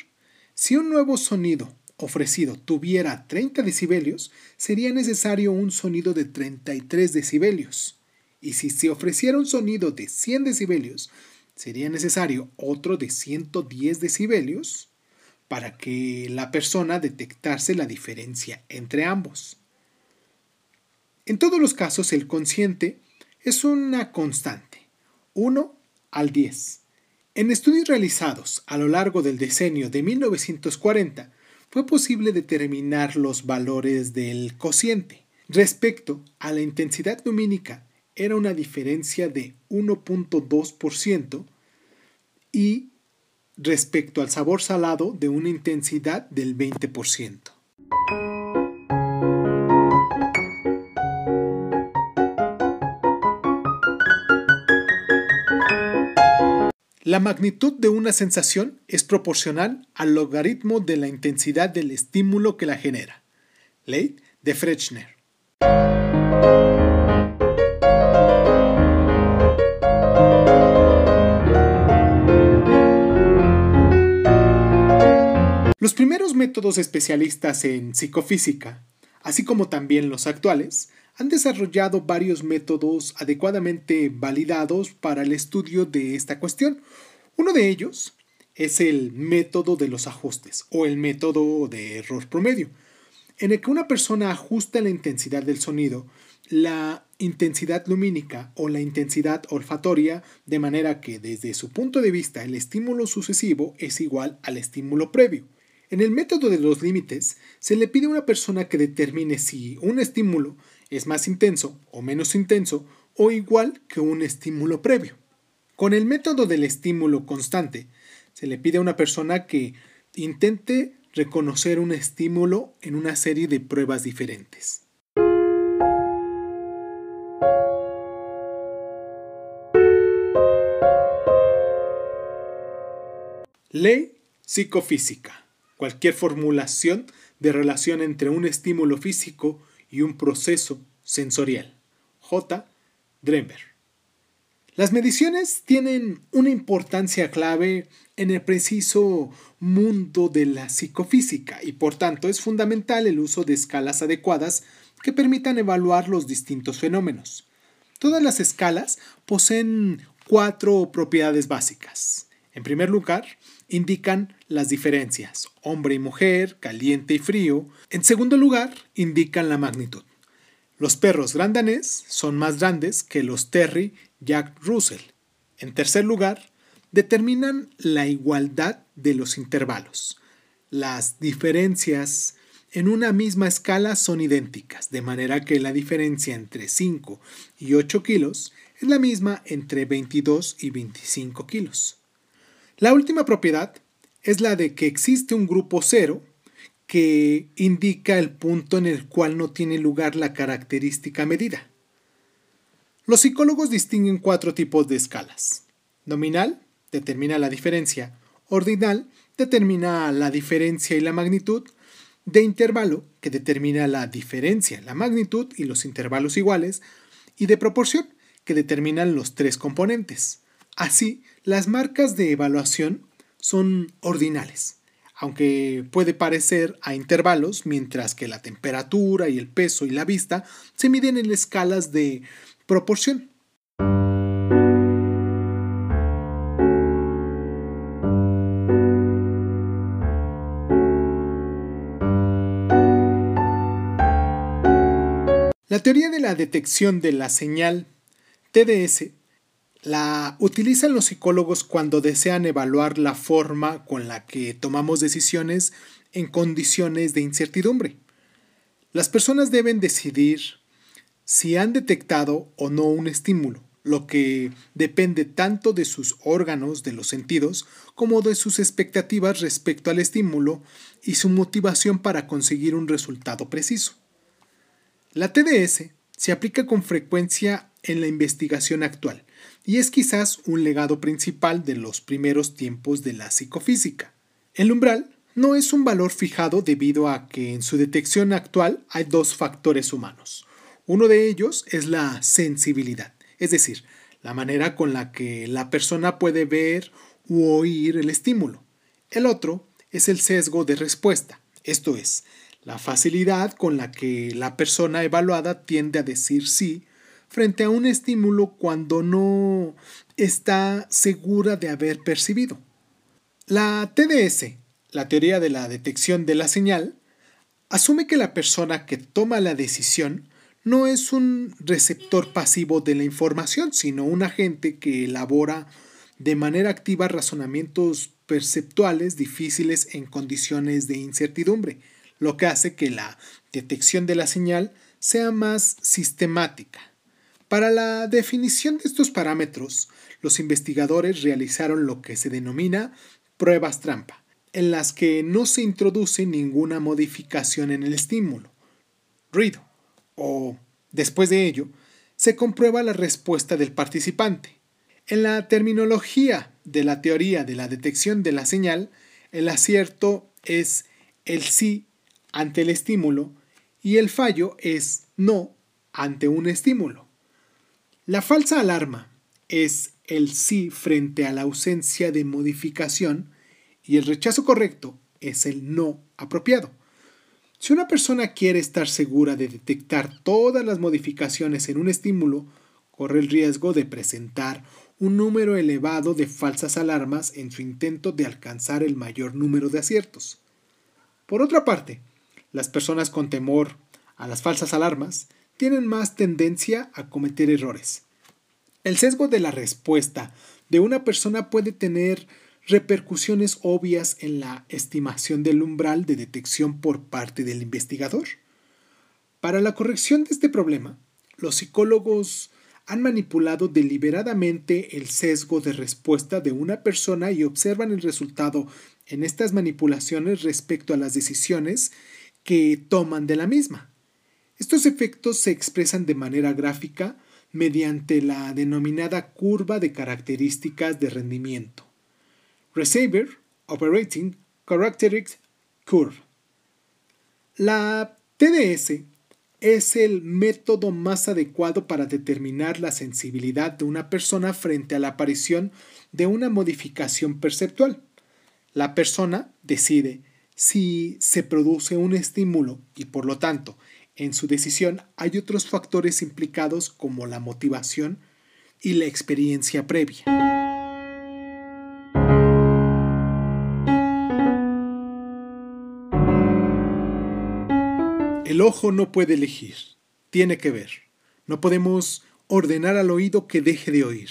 Si 0.56 0.76
un 0.76 0.90
nuevo 0.90 1.18
sonido 1.18 1.76
ofrecido 1.98 2.56
tuviera 2.56 3.28
30 3.28 3.62
decibelios, 3.62 4.32
sería 4.58 4.92
necesario 4.92 5.52
un 5.52 5.72
sonido 5.72 6.14
de 6.14 6.26
33 6.26 7.14
decibelios. 7.14 8.00
Y 8.42 8.54
si 8.54 8.70
se 8.72 8.90
ofreciera 8.90 9.38
un 9.38 9.46
sonido 9.46 9.92
de 9.92 10.10
100 10.10 10.46
decibelios, 10.46 11.12
sería 11.56 11.90
necesario 11.90 12.50
otro 12.56 12.98
de 12.98 13.10
110 13.10 14.00
decibelios 14.00 14.93
para 15.54 15.78
que 15.78 16.30
la 16.32 16.50
persona 16.50 17.00
detectase 17.00 17.76
la 17.76 17.86
diferencia 17.86 18.64
entre 18.70 19.06
ambos. 19.06 19.58
En 21.28 21.38
todos 21.38 21.60
los 21.60 21.76
casos, 21.76 22.12
el 22.12 22.26
consciente 22.26 23.02
es 23.40 23.64
una 23.64 24.12
constante, 24.12 24.90
1 25.36 25.76
al 26.10 26.32
10. 26.32 26.80
En 27.36 27.52
estudios 27.52 27.88
realizados 27.88 28.64
a 28.66 28.80
lo 28.80 28.88
largo 28.88 29.22
del 29.22 29.38
decenio 29.38 29.92
de 29.92 30.02
1940, 30.02 31.32
fue 31.70 31.86
posible 31.86 32.32
determinar 32.32 33.16
los 33.16 33.46
valores 33.46 34.14
del 34.14 34.58
cociente. 34.58 35.24
Respecto 35.50 36.26
a 36.40 36.52
la 36.52 36.62
intensidad 36.62 37.22
lumínica, 37.26 37.86
era 38.16 38.36
una 38.36 38.56
diferencia 38.56 39.28
de 39.28 39.54
1.2% 39.70 41.46
y 42.52 42.93
respecto 43.58 44.22
al 44.22 44.30
sabor 44.30 44.62
salado 44.62 45.16
de 45.18 45.30
una 45.30 45.50
intensidad 45.50 46.30
del 46.30 46.58
20%. 46.58 47.40
La 57.04 57.20
magnitud 57.20 57.74
de 57.74 57.90
una 57.90 58.14
sensación 58.14 58.80
es 58.88 59.04
proporcional 59.04 59.88
al 59.94 60.16
logaritmo 60.16 60.80
de 60.80 60.98
la 60.98 61.08
intensidad 61.08 61.70
del 61.70 61.92
estímulo 61.92 62.58
que 62.58 62.66
la 62.66 62.78
genera. 62.78 63.24
Ley 63.86 64.16
de 64.42 64.56
Frechner. 64.56 65.14
Los 75.84 75.94
primeros 75.94 76.34
métodos 76.34 76.78
especialistas 76.78 77.66
en 77.66 77.94
psicofísica, 77.94 78.88
así 79.22 79.44
como 79.44 79.68
también 79.68 80.08
los 80.08 80.28
actuales, 80.28 80.88
han 81.16 81.28
desarrollado 81.28 82.00
varios 82.00 82.42
métodos 82.42 83.14
adecuadamente 83.18 84.10
validados 84.10 84.92
para 84.92 85.24
el 85.24 85.34
estudio 85.34 85.84
de 85.84 86.16
esta 86.16 86.40
cuestión. 86.40 86.82
Uno 87.36 87.52
de 87.52 87.68
ellos 87.68 88.16
es 88.56 88.80
el 88.80 89.12
método 89.12 89.76
de 89.76 89.90
los 89.90 90.08
ajustes 90.08 90.64
o 90.70 90.86
el 90.86 90.96
método 90.96 91.68
de 91.68 91.98
error 91.98 92.30
promedio, 92.30 92.70
en 93.38 93.52
el 93.52 93.60
que 93.60 93.70
una 93.70 93.90
persona 93.90 94.32
ajusta 94.32 94.80
la 94.80 94.90
intensidad 94.90 95.44
del 95.44 95.60
sonido, 95.60 96.08
la 96.48 97.06
intensidad 97.18 97.86
lumínica 97.88 98.54
o 98.56 98.70
la 98.70 98.80
intensidad 98.80 99.44
olfatoria, 99.50 100.24
de 100.46 100.60
manera 100.60 101.02
que 101.02 101.20
desde 101.20 101.54
su 101.54 101.72
punto 101.72 102.02
de 102.02 102.12
vista 102.12 102.42
el 102.42 102.56
estímulo 102.56 103.06
sucesivo 103.06 103.76
es 103.80 104.00
igual 104.00 104.40
al 104.44 104.56
estímulo 104.56 105.12
previo. 105.12 105.44
En 105.94 106.02
el 106.02 106.10
método 106.10 106.50
de 106.50 106.58
los 106.58 106.82
límites, 106.82 107.38
se 107.60 107.76
le 107.76 107.88
pide 107.88 108.08
a 108.08 108.10
una 108.10 108.26
persona 108.26 108.68
que 108.68 108.80
determine 108.80 109.38
si 109.38 109.78
un 109.80 110.00
estímulo 110.00 110.58
es 110.90 111.06
más 111.06 111.28
intenso 111.28 111.80
o 111.92 112.02
menos 112.02 112.34
intenso 112.34 112.84
o 113.14 113.30
igual 113.30 113.80
que 113.88 114.00
un 114.00 114.24
estímulo 114.24 114.82
previo. 114.82 115.16
Con 115.76 115.94
el 115.94 116.06
método 116.06 116.48
del 116.48 116.64
estímulo 116.64 117.28
constante, 117.28 117.86
se 118.34 118.48
le 118.48 118.58
pide 118.58 118.80
a 118.80 118.82
una 118.82 118.96
persona 118.96 119.46
que 119.46 119.76
intente 120.16 120.96
reconocer 121.14 121.78
un 121.78 121.92
estímulo 121.92 122.74
en 122.82 122.96
una 122.96 123.16
serie 123.16 123.48
de 123.48 123.60
pruebas 123.60 124.02
diferentes. 124.02 124.82
Ley 133.70 134.18
psicofísica. 134.44 135.43
Cualquier 135.84 136.14
formulación 136.14 137.08
de 137.40 137.52
relación 137.52 138.02
entre 138.02 138.30
un 138.30 138.46
estímulo 138.46 138.98
físico 138.98 139.62
y 139.92 140.00
un 140.00 140.16
proceso 140.16 140.80
sensorial. 141.04 141.76
J. 142.22 142.66
Dremer. 143.22 143.60
Las 144.76 144.94
mediciones 144.94 145.64
tienen 145.66 146.22
una 146.32 146.52
importancia 146.52 147.32
clave 147.32 147.90
en 148.16 148.32
el 148.32 148.42
preciso 148.44 149.30
mundo 149.60 150.30
de 150.30 150.46
la 150.46 150.70
psicofísica 150.70 151.60
y 151.62 151.74
por 151.74 151.96
tanto 151.96 152.30
es 152.30 152.40
fundamental 152.40 153.06
el 153.06 153.20
uso 153.20 153.44
de 153.44 153.54
escalas 153.54 154.02
adecuadas 154.02 154.64
que 155.02 155.12
permitan 155.12 155.58
evaluar 155.58 156.08
los 156.08 156.28
distintos 156.28 156.80
fenómenos. 156.80 157.50
Todas 158.00 158.24
las 158.24 158.40
escalas 158.40 159.00
poseen 159.26 160.02
cuatro 160.30 160.94
propiedades 160.94 161.50
básicas. 161.50 162.28
En 162.54 162.64
primer 162.64 162.90
lugar, 162.90 163.26
indican 163.68 164.36
las 164.54 164.70
diferencias, 164.70 165.50
hombre 165.62 165.96
y 165.96 166.00
mujer, 166.00 166.58
caliente 166.60 167.16
y 167.16 167.20
frío. 167.20 167.68
En 167.90 168.04
segundo 168.04 168.38
lugar, 168.38 168.74
indican 168.94 169.50
la 169.50 169.58
magnitud. 169.58 170.04
Los 170.78 170.96
perros 170.96 171.34
grandanés 171.34 172.06
son 172.08 172.38
más 172.38 172.60
grandes 172.60 173.04
que 173.04 173.24
los 173.24 173.50
Terry 173.50 173.94
Jack 174.20 174.56
Russell. 174.62 175.02
En 175.58 175.74
tercer 175.74 176.06
lugar, 176.06 176.52
determinan 176.92 177.74
la 177.78 178.06
igualdad 178.06 178.84
de 178.96 179.16
los 179.16 179.40
intervalos. 179.40 180.20
Las 180.70 181.20
diferencias 181.20 182.36
en 182.72 182.88
una 182.88 183.12
misma 183.12 183.48
escala 183.48 183.96
son 183.96 184.22
idénticas, 184.22 184.92
de 184.92 185.02
manera 185.02 185.42
que 185.42 185.60
la 185.60 185.74
diferencia 185.74 186.36
entre 186.36 186.68
5 186.68 187.20
y 187.58 187.74
8 187.74 188.04
kilos 188.04 188.54
es 188.80 188.88
la 188.88 189.00
misma 189.00 189.42
entre 189.46 189.86
22 189.86 190.58
y 190.60 190.70
25 190.70 191.48
kilos. 191.48 191.98
La 192.78 192.94
última 192.94 193.26
propiedad 193.26 193.76
es 194.24 194.42
la 194.42 194.56
de 194.56 194.74
que 194.74 194.88
existe 194.88 195.36
un 195.36 195.48
grupo 195.48 195.82
cero 195.82 196.24
que 196.88 197.50
indica 197.56 198.18
el 198.18 198.32
punto 198.32 198.78
en 198.78 198.86
el 198.86 199.08
cual 199.08 199.38
no 199.38 199.52
tiene 199.52 199.78
lugar 199.78 200.16
la 200.16 200.34
característica 200.34 201.26
medida. 201.26 201.70
Los 203.06 203.22
psicólogos 203.22 203.70
distinguen 203.70 204.18
cuatro 204.18 204.54
tipos 204.54 204.88
de 204.88 204.96
escalas. 204.96 205.66
Nominal 206.06 206.62
determina 206.92 207.38
la 207.38 207.50
diferencia, 207.50 208.18
ordinal 208.48 209.10
determina 209.38 210.12
la 210.12 210.32
diferencia 210.32 210.96
y 210.96 211.02
la 211.02 211.14
magnitud, 211.14 211.64
de 212.26 212.42
intervalo, 212.42 213.04
que 213.20 213.30
determina 213.30 213.88
la 213.88 214.08
diferencia, 214.08 214.80
la 214.82 214.94
magnitud 214.94 215.52
y 215.58 215.66
los 215.66 215.84
intervalos 215.84 216.38
iguales, 216.38 216.82
y 217.36 217.48
de 217.48 217.58
proporción, 217.58 218.14
que 218.46 218.54
determinan 218.54 219.16
los 219.16 219.36
tres 219.36 219.58
componentes. 219.58 220.42
Así, 220.76 221.24
las 221.44 221.68
marcas 221.68 222.16
de 222.16 222.32
evaluación 222.32 223.06
son 223.44 223.92
ordinales 224.00 224.78
aunque 225.16 225.86
puede 225.90 226.14
parecer 226.14 226.78
a 226.82 226.96
intervalos, 226.96 227.66
mientras 227.66 228.16
que 228.16 228.28
la 228.28 228.42
temperatura 228.42 229.30
y 229.30 229.38
el 229.38 229.48
peso 229.48 229.86
y 229.86 229.92
la 229.92 230.06
vista 230.06 230.44
se 230.76 230.90
miden 230.90 231.18
en 231.18 231.32
escalas 231.32 231.92
de 231.92 232.24
proporción. 232.66 233.30
La 245.70 245.80
teoría 245.82 246.10
de 246.10 246.20
la 246.20 246.36
detección 246.36 247.02
de 247.02 247.14
la 247.14 247.30
señal 247.30 247.88
TDS 248.52 249.12
la 249.84 250.38
utilizan 250.40 250.94
los 250.94 251.06
psicólogos 251.06 251.64
cuando 251.64 252.00
desean 252.00 252.46
evaluar 252.46 252.98
la 252.98 253.16
forma 253.16 253.84
con 253.86 254.08
la 254.08 254.26
que 254.26 254.54
tomamos 254.54 255.02
decisiones 255.02 255.74
en 256.14 256.28
condiciones 256.28 257.14
de 257.14 257.22
incertidumbre. 257.22 257.98
Las 258.94 259.10
personas 259.10 259.52
deben 259.52 259.82
decidir 259.82 260.42
si 261.26 261.58
han 261.58 261.74
detectado 261.74 262.52
o 262.56 262.70
no 262.70 262.84
un 262.84 263.08
estímulo, 263.08 263.62
lo 263.84 264.08
que 264.08 264.52
depende 264.74 265.26
tanto 265.26 265.74
de 265.74 265.84
sus 265.84 266.16
órganos 266.24 266.84
de 266.84 266.94
los 266.94 267.08
sentidos 267.08 267.66
como 267.96 268.22
de 268.22 268.36
sus 268.36 268.60
expectativas 268.60 269.42
respecto 269.42 269.92
al 269.92 270.00
estímulo 270.00 270.64
y 271.04 271.16
su 271.16 271.28
motivación 271.28 272.00
para 272.00 272.28
conseguir 272.28 272.76
un 272.76 272.88
resultado 272.88 273.50
preciso. 273.50 273.96
La 275.12 275.34
TDS 275.34 275.92
se 276.16 276.32
aplica 276.32 276.66
con 276.66 276.84
frecuencia 276.84 277.72
en 277.84 278.00
la 278.00 278.08
investigación 278.08 278.84
actual 278.84 279.26
y 279.66 279.78
es 279.78 279.92
quizás 279.92 280.40
un 280.46 280.64
legado 280.64 281.00
principal 281.00 281.64
de 281.64 281.76
los 281.76 282.02
primeros 282.02 282.56
tiempos 282.56 283.02
de 283.02 283.14
la 283.14 283.32
psicofísica. 283.32 284.14
El 284.54 284.72
umbral 284.72 285.16
no 285.36 285.56
es 285.56 285.74
un 285.74 285.84
valor 285.84 286.12
fijado 286.12 286.62
debido 286.62 287.10
a 287.10 287.28
que 287.28 287.54
en 287.54 287.62
su 287.62 287.78
detección 287.78 288.34
actual 288.34 288.86
hay 288.90 289.06
dos 289.06 289.36
factores 289.36 289.94
humanos. 289.94 290.46
Uno 290.86 291.08
de 291.08 291.28
ellos 291.28 291.66
es 291.72 291.88
la 291.88 292.22
sensibilidad, 292.22 293.14
es 293.40 293.52
decir, 293.52 293.84
la 294.22 294.34
manera 294.34 294.76
con 294.76 294.94
la 294.94 295.12
que 295.12 295.48
la 295.48 295.70
persona 295.70 296.20
puede 296.20 296.46
ver 296.46 296.92
u 297.28 297.46
oír 297.46 297.98
el 297.98 298.10
estímulo. 298.10 298.64
El 299.10 299.26
otro 299.26 299.68
es 299.92 300.10
el 300.10 300.20
sesgo 300.20 300.66
de 300.66 300.76
respuesta, 300.76 301.40
esto 301.64 301.96
es, 301.96 302.26
la 302.64 302.78
facilidad 302.78 303.54
con 303.54 303.78
la 303.78 303.92
que 303.92 304.34
la 304.36 304.56
persona 304.58 305.04
evaluada 305.04 305.66
tiende 305.66 306.00
a 306.00 306.04
decir 306.04 306.48
sí 306.48 306.86
frente 307.34 307.64
a 307.64 307.70
un 307.72 307.88
estímulo 307.88 308.56
cuando 308.60 309.02
no 309.02 309.76
está 310.18 310.88
segura 310.92 311.56
de 311.56 311.70
haber 311.70 312.00
percibido. 312.00 312.60
La 313.48 313.92
TDS, 313.96 314.54
la 314.92 315.10
teoría 315.10 315.40
de 315.40 315.50
la 315.50 315.68
detección 315.68 316.28
de 316.28 316.36
la 316.36 316.48
señal, 316.48 316.94
asume 317.70 318.06
que 318.06 318.18
la 318.18 318.36
persona 318.36 318.86
que 318.86 318.98
toma 318.98 319.40
la 319.40 319.56
decisión 319.56 320.30
no 320.64 320.86
es 320.86 321.12
un 321.12 321.56
receptor 321.60 322.32
pasivo 322.34 322.82
de 322.82 322.94
la 322.94 323.04
información, 323.04 323.74
sino 323.74 324.06
un 324.06 324.22
agente 324.22 324.78
que 324.78 325.06
elabora 325.06 325.66
de 326.20 326.36
manera 326.36 326.70
activa 326.70 327.08
razonamientos 327.08 328.12
perceptuales 328.28 329.18
difíciles 329.18 329.96
en 329.96 330.06
condiciones 330.06 330.88
de 330.88 330.98
incertidumbre, 330.98 331.80
lo 332.20 332.38
que 332.38 332.46
hace 332.46 332.76
que 332.76 332.92
la 332.92 333.18
detección 333.52 334.06
de 334.06 334.16
la 334.16 334.28
señal 334.28 334.72
sea 335.00 335.32
más 335.32 335.78
sistemática. 335.82 336.93
Para 337.54 337.70
la 337.70 338.08
definición 338.08 338.80
de 338.80 338.86
estos 338.86 339.12
parámetros, 339.12 339.88
los 340.22 340.40
investigadores 340.40 341.22
realizaron 341.22 341.86
lo 341.86 342.02
que 342.02 342.16
se 342.16 342.32
denomina 342.32 342.94
pruebas 343.38 343.80
trampa, 343.80 344.24
en 344.54 344.72
las 344.72 344.92
que 344.92 345.22
no 345.22 345.46
se 345.46 345.62
introduce 345.62 346.26
ninguna 346.26 346.80
modificación 346.80 347.70
en 347.70 347.84
el 347.84 347.94
estímulo, 347.94 348.52
ruido, 349.32 349.64
o, 350.16 350.58
después 350.92 351.30
de 351.30 351.46
ello, 351.46 351.68
se 352.16 352.36
comprueba 352.36 352.82
la 352.82 352.94
respuesta 352.94 353.56
del 353.56 353.72
participante. 353.72 354.58
En 355.06 355.22
la 355.22 355.48
terminología 355.48 356.56
de 356.64 356.84
la 356.84 357.04
teoría 357.04 357.44
de 357.44 357.54
la 357.54 357.68
detección 357.68 358.24
de 358.24 358.32
la 358.32 358.48
señal, 358.48 358.90
el 359.32 359.48
acierto 359.48 360.28
es 360.44 360.86
el 361.26 361.44
sí 361.44 361.86
ante 362.32 362.64
el 362.64 362.72
estímulo 362.72 363.32
y 363.84 363.98
el 363.98 364.10
fallo 364.10 364.58
es 364.58 365.04
no 365.18 365.56
ante 365.92 366.28
un 366.28 366.48
estímulo. 366.48 367.13
La 368.06 368.22
falsa 368.22 368.60
alarma 368.60 369.08
es 369.48 369.94
el 370.04 370.30
sí 370.34 370.70
frente 370.70 371.26
a 371.26 371.32
la 371.32 371.44
ausencia 371.44 372.12
de 372.12 372.26
modificación 372.26 373.30
y 373.82 373.96
el 373.96 374.06
rechazo 374.06 374.44
correcto 374.44 375.00
es 375.22 375.46
el 375.46 375.74
no 375.74 376.02
apropiado. 376.18 376.70
Si 377.60 377.72
una 377.72 377.88
persona 377.88 378.34
quiere 378.34 378.60
estar 378.60 378.90
segura 378.90 379.38
de 379.38 379.48
detectar 379.48 380.20
todas 380.22 380.66
las 380.66 380.80
modificaciones 380.80 381.70
en 381.70 381.78
un 381.78 381.88
estímulo, 381.88 382.46
corre 382.92 383.20
el 383.20 383.30
riesgo 383.30 383.72
de 383.72 383.86
presentar 383.86 384.66
un 385.00 385.16
número 385.16 385.56
elevado 385.56 386.14
de 386.14 386.28
falsas 386.28 386.76
alarmas 386.76 387.32
en 387.38 387.52
su 387.52 387.62
intento 387.62 388.12
de 388.12 388.26
alcanzar 388.26 388.84
el 388.84 388.98
mayor 388.98 389.34
número 389.34 389.70
de 389.70 389.80
aciertos. 389.80 390.40
Por 391.26 391.42
otra 391.42 391.64
parte, 391.64 392.02
las 392.52 392.68
personas 392.68 393.10
con 393.10 393.30
temor 393.30 393.78
a 394.18 394.28
las 394.28 394.42
falsas 394.42 394.74
alarmas 394.74 395.30
tienen 395.58 395.88
más 395.88 396.16
tendencia 396.16 396.92
a 396.94 397.10
cometer 397.10 397.50
errores. 397.50 398.04
El 398.84 398.98
sesgo 398.98 399.28
de 399.28 399.40
la 399.40 399.52
respuesta 399.52 400.34
de 400.70 400.80
una 400.80 401.04
persona 401.04 401.50
puede 401.50 401.72
tener 401.72 402.28
repercusiones 402.66 403.60
obvias 403.62 404.18
en 404.20 404.40
la 404.40 404.66
estimación 404.70 405.44
del 405.44 405.62
umbral 405.62 406.06
de 406.06 406.16
detección 406.16 406.80
por 406.80 407.04
parte 407.04 407.44
del 407.44 407.62
investigador. 407.62 408.28
Para 409.40 409.62
la 409.62 409.76
corrección 409.76 410.24
de 410.24 410.32
este 410.32 410.50
problema, 410.50 410.98
los 411.38 411.56
psicólogos 411.56 412.52
han 412.86 413.02
manipulado 413.02 413.68
deliberadamente 413.68 414.98
el 414.98 415.08
sesgo 415.08 415.62
de 415.62 415.74
respuesta 415.74 416.42
de 416.42 416.52
una 416.52 416.84
persona 416.84 417.32
y 417.32 417.44
observan 417.44 417.92
el 417.92 418.02
resultado 418.02 418.68
en 419.08 419.24
estas 419.24 419.54
manipulaciones 419.54 420.44
respecto 420.44 420.94
a 420.94 420.98
las 420.98 421.14
decisiones 421.14 421.92
que 422.44 422.78
toman 422.90 423.28
de 423.28 423.38
la 423.38 423.48
misma. 423.48 423.93
Estos 424.64 424.86
efectos 424.86 425.40
se 425.40 425.52
expresan 425.52 426.06
de 426.06 426.16
manera 426.16 426.54
gráfica 426.54 427.18
mediante 427.52 428.22
la 428.22 428.54
denominada 428.54 429.34
curva 429.34 429.78
de 429.78 429.92
características 429.92 431.02
de 431.02 431.10
rendimiento. 431.10 431.86
Receiver 432.74 433.28
Operating 433.66 434.38
Characteristics 434.66 435.38
Curve. 435.86 436.16
La 437.58 438.18
TDS 438.38 439.02
es 439.60 439.98
el 439.98 440.22
método 440.22 440.92
más 440.92 441.28
adecuado 441.28 441.86
para 441.86 442.06
determinar 442.06 442.80
la 442.80 442.94
sensibilidad 442.94 443.74
de 443.74 443.84
una 443.84 444.10
persona 444.10 444.54
frente 444.54 444.96
a 444.96 445.00
la 445.00 445.10
aparición 445.10 445.74
de 446.14 446.26
una 446.26 446.50
modificación 446.50 447.42
perceptual. 447.42 448.02
La 448.74 448.96
persona 448.96 449.52
decide 449.62 450.22
si 450.56 451.18
se 451.20 451.44
produce 451.44 451.98
un 451.98 452.14
estímulo 452.16 452.80
y 452.96 453.06
por 453.06 453.26
lo 453.26 453.40
tanto 453.40 453.78
en 454.16 454.34
su 454.34 454.48
decisión 454.48 455.02
hay 455.18 455.38
otros 455.38 455.68
factores 455.68 456.22
implicados 456.22 456.90
como 456.90 457.26
la 457.26 457.40
motivación 457.40 458.20
y 458.82 458.94
la 458.94 459.06
experiencia 459.06 459.88
previa. 459.88 460.24
El 468.46 468.62
ojo 468.62 468.92
no 468.92 469.12
puede 469.12 469.34
elegir, 469.34 469.76
tiene 470.30 470.58
que 470.58 470.70
ver. 470.70 470.92
No 471.48 471.60
podemos 471.60 472.24
ordenar 472.48 472.98
al 472.98 473.10
oído 473.10 473.48
que 473.48 473.62
deje 473.62 473.92
de 473.92 474.04
oír. 474.04 474.30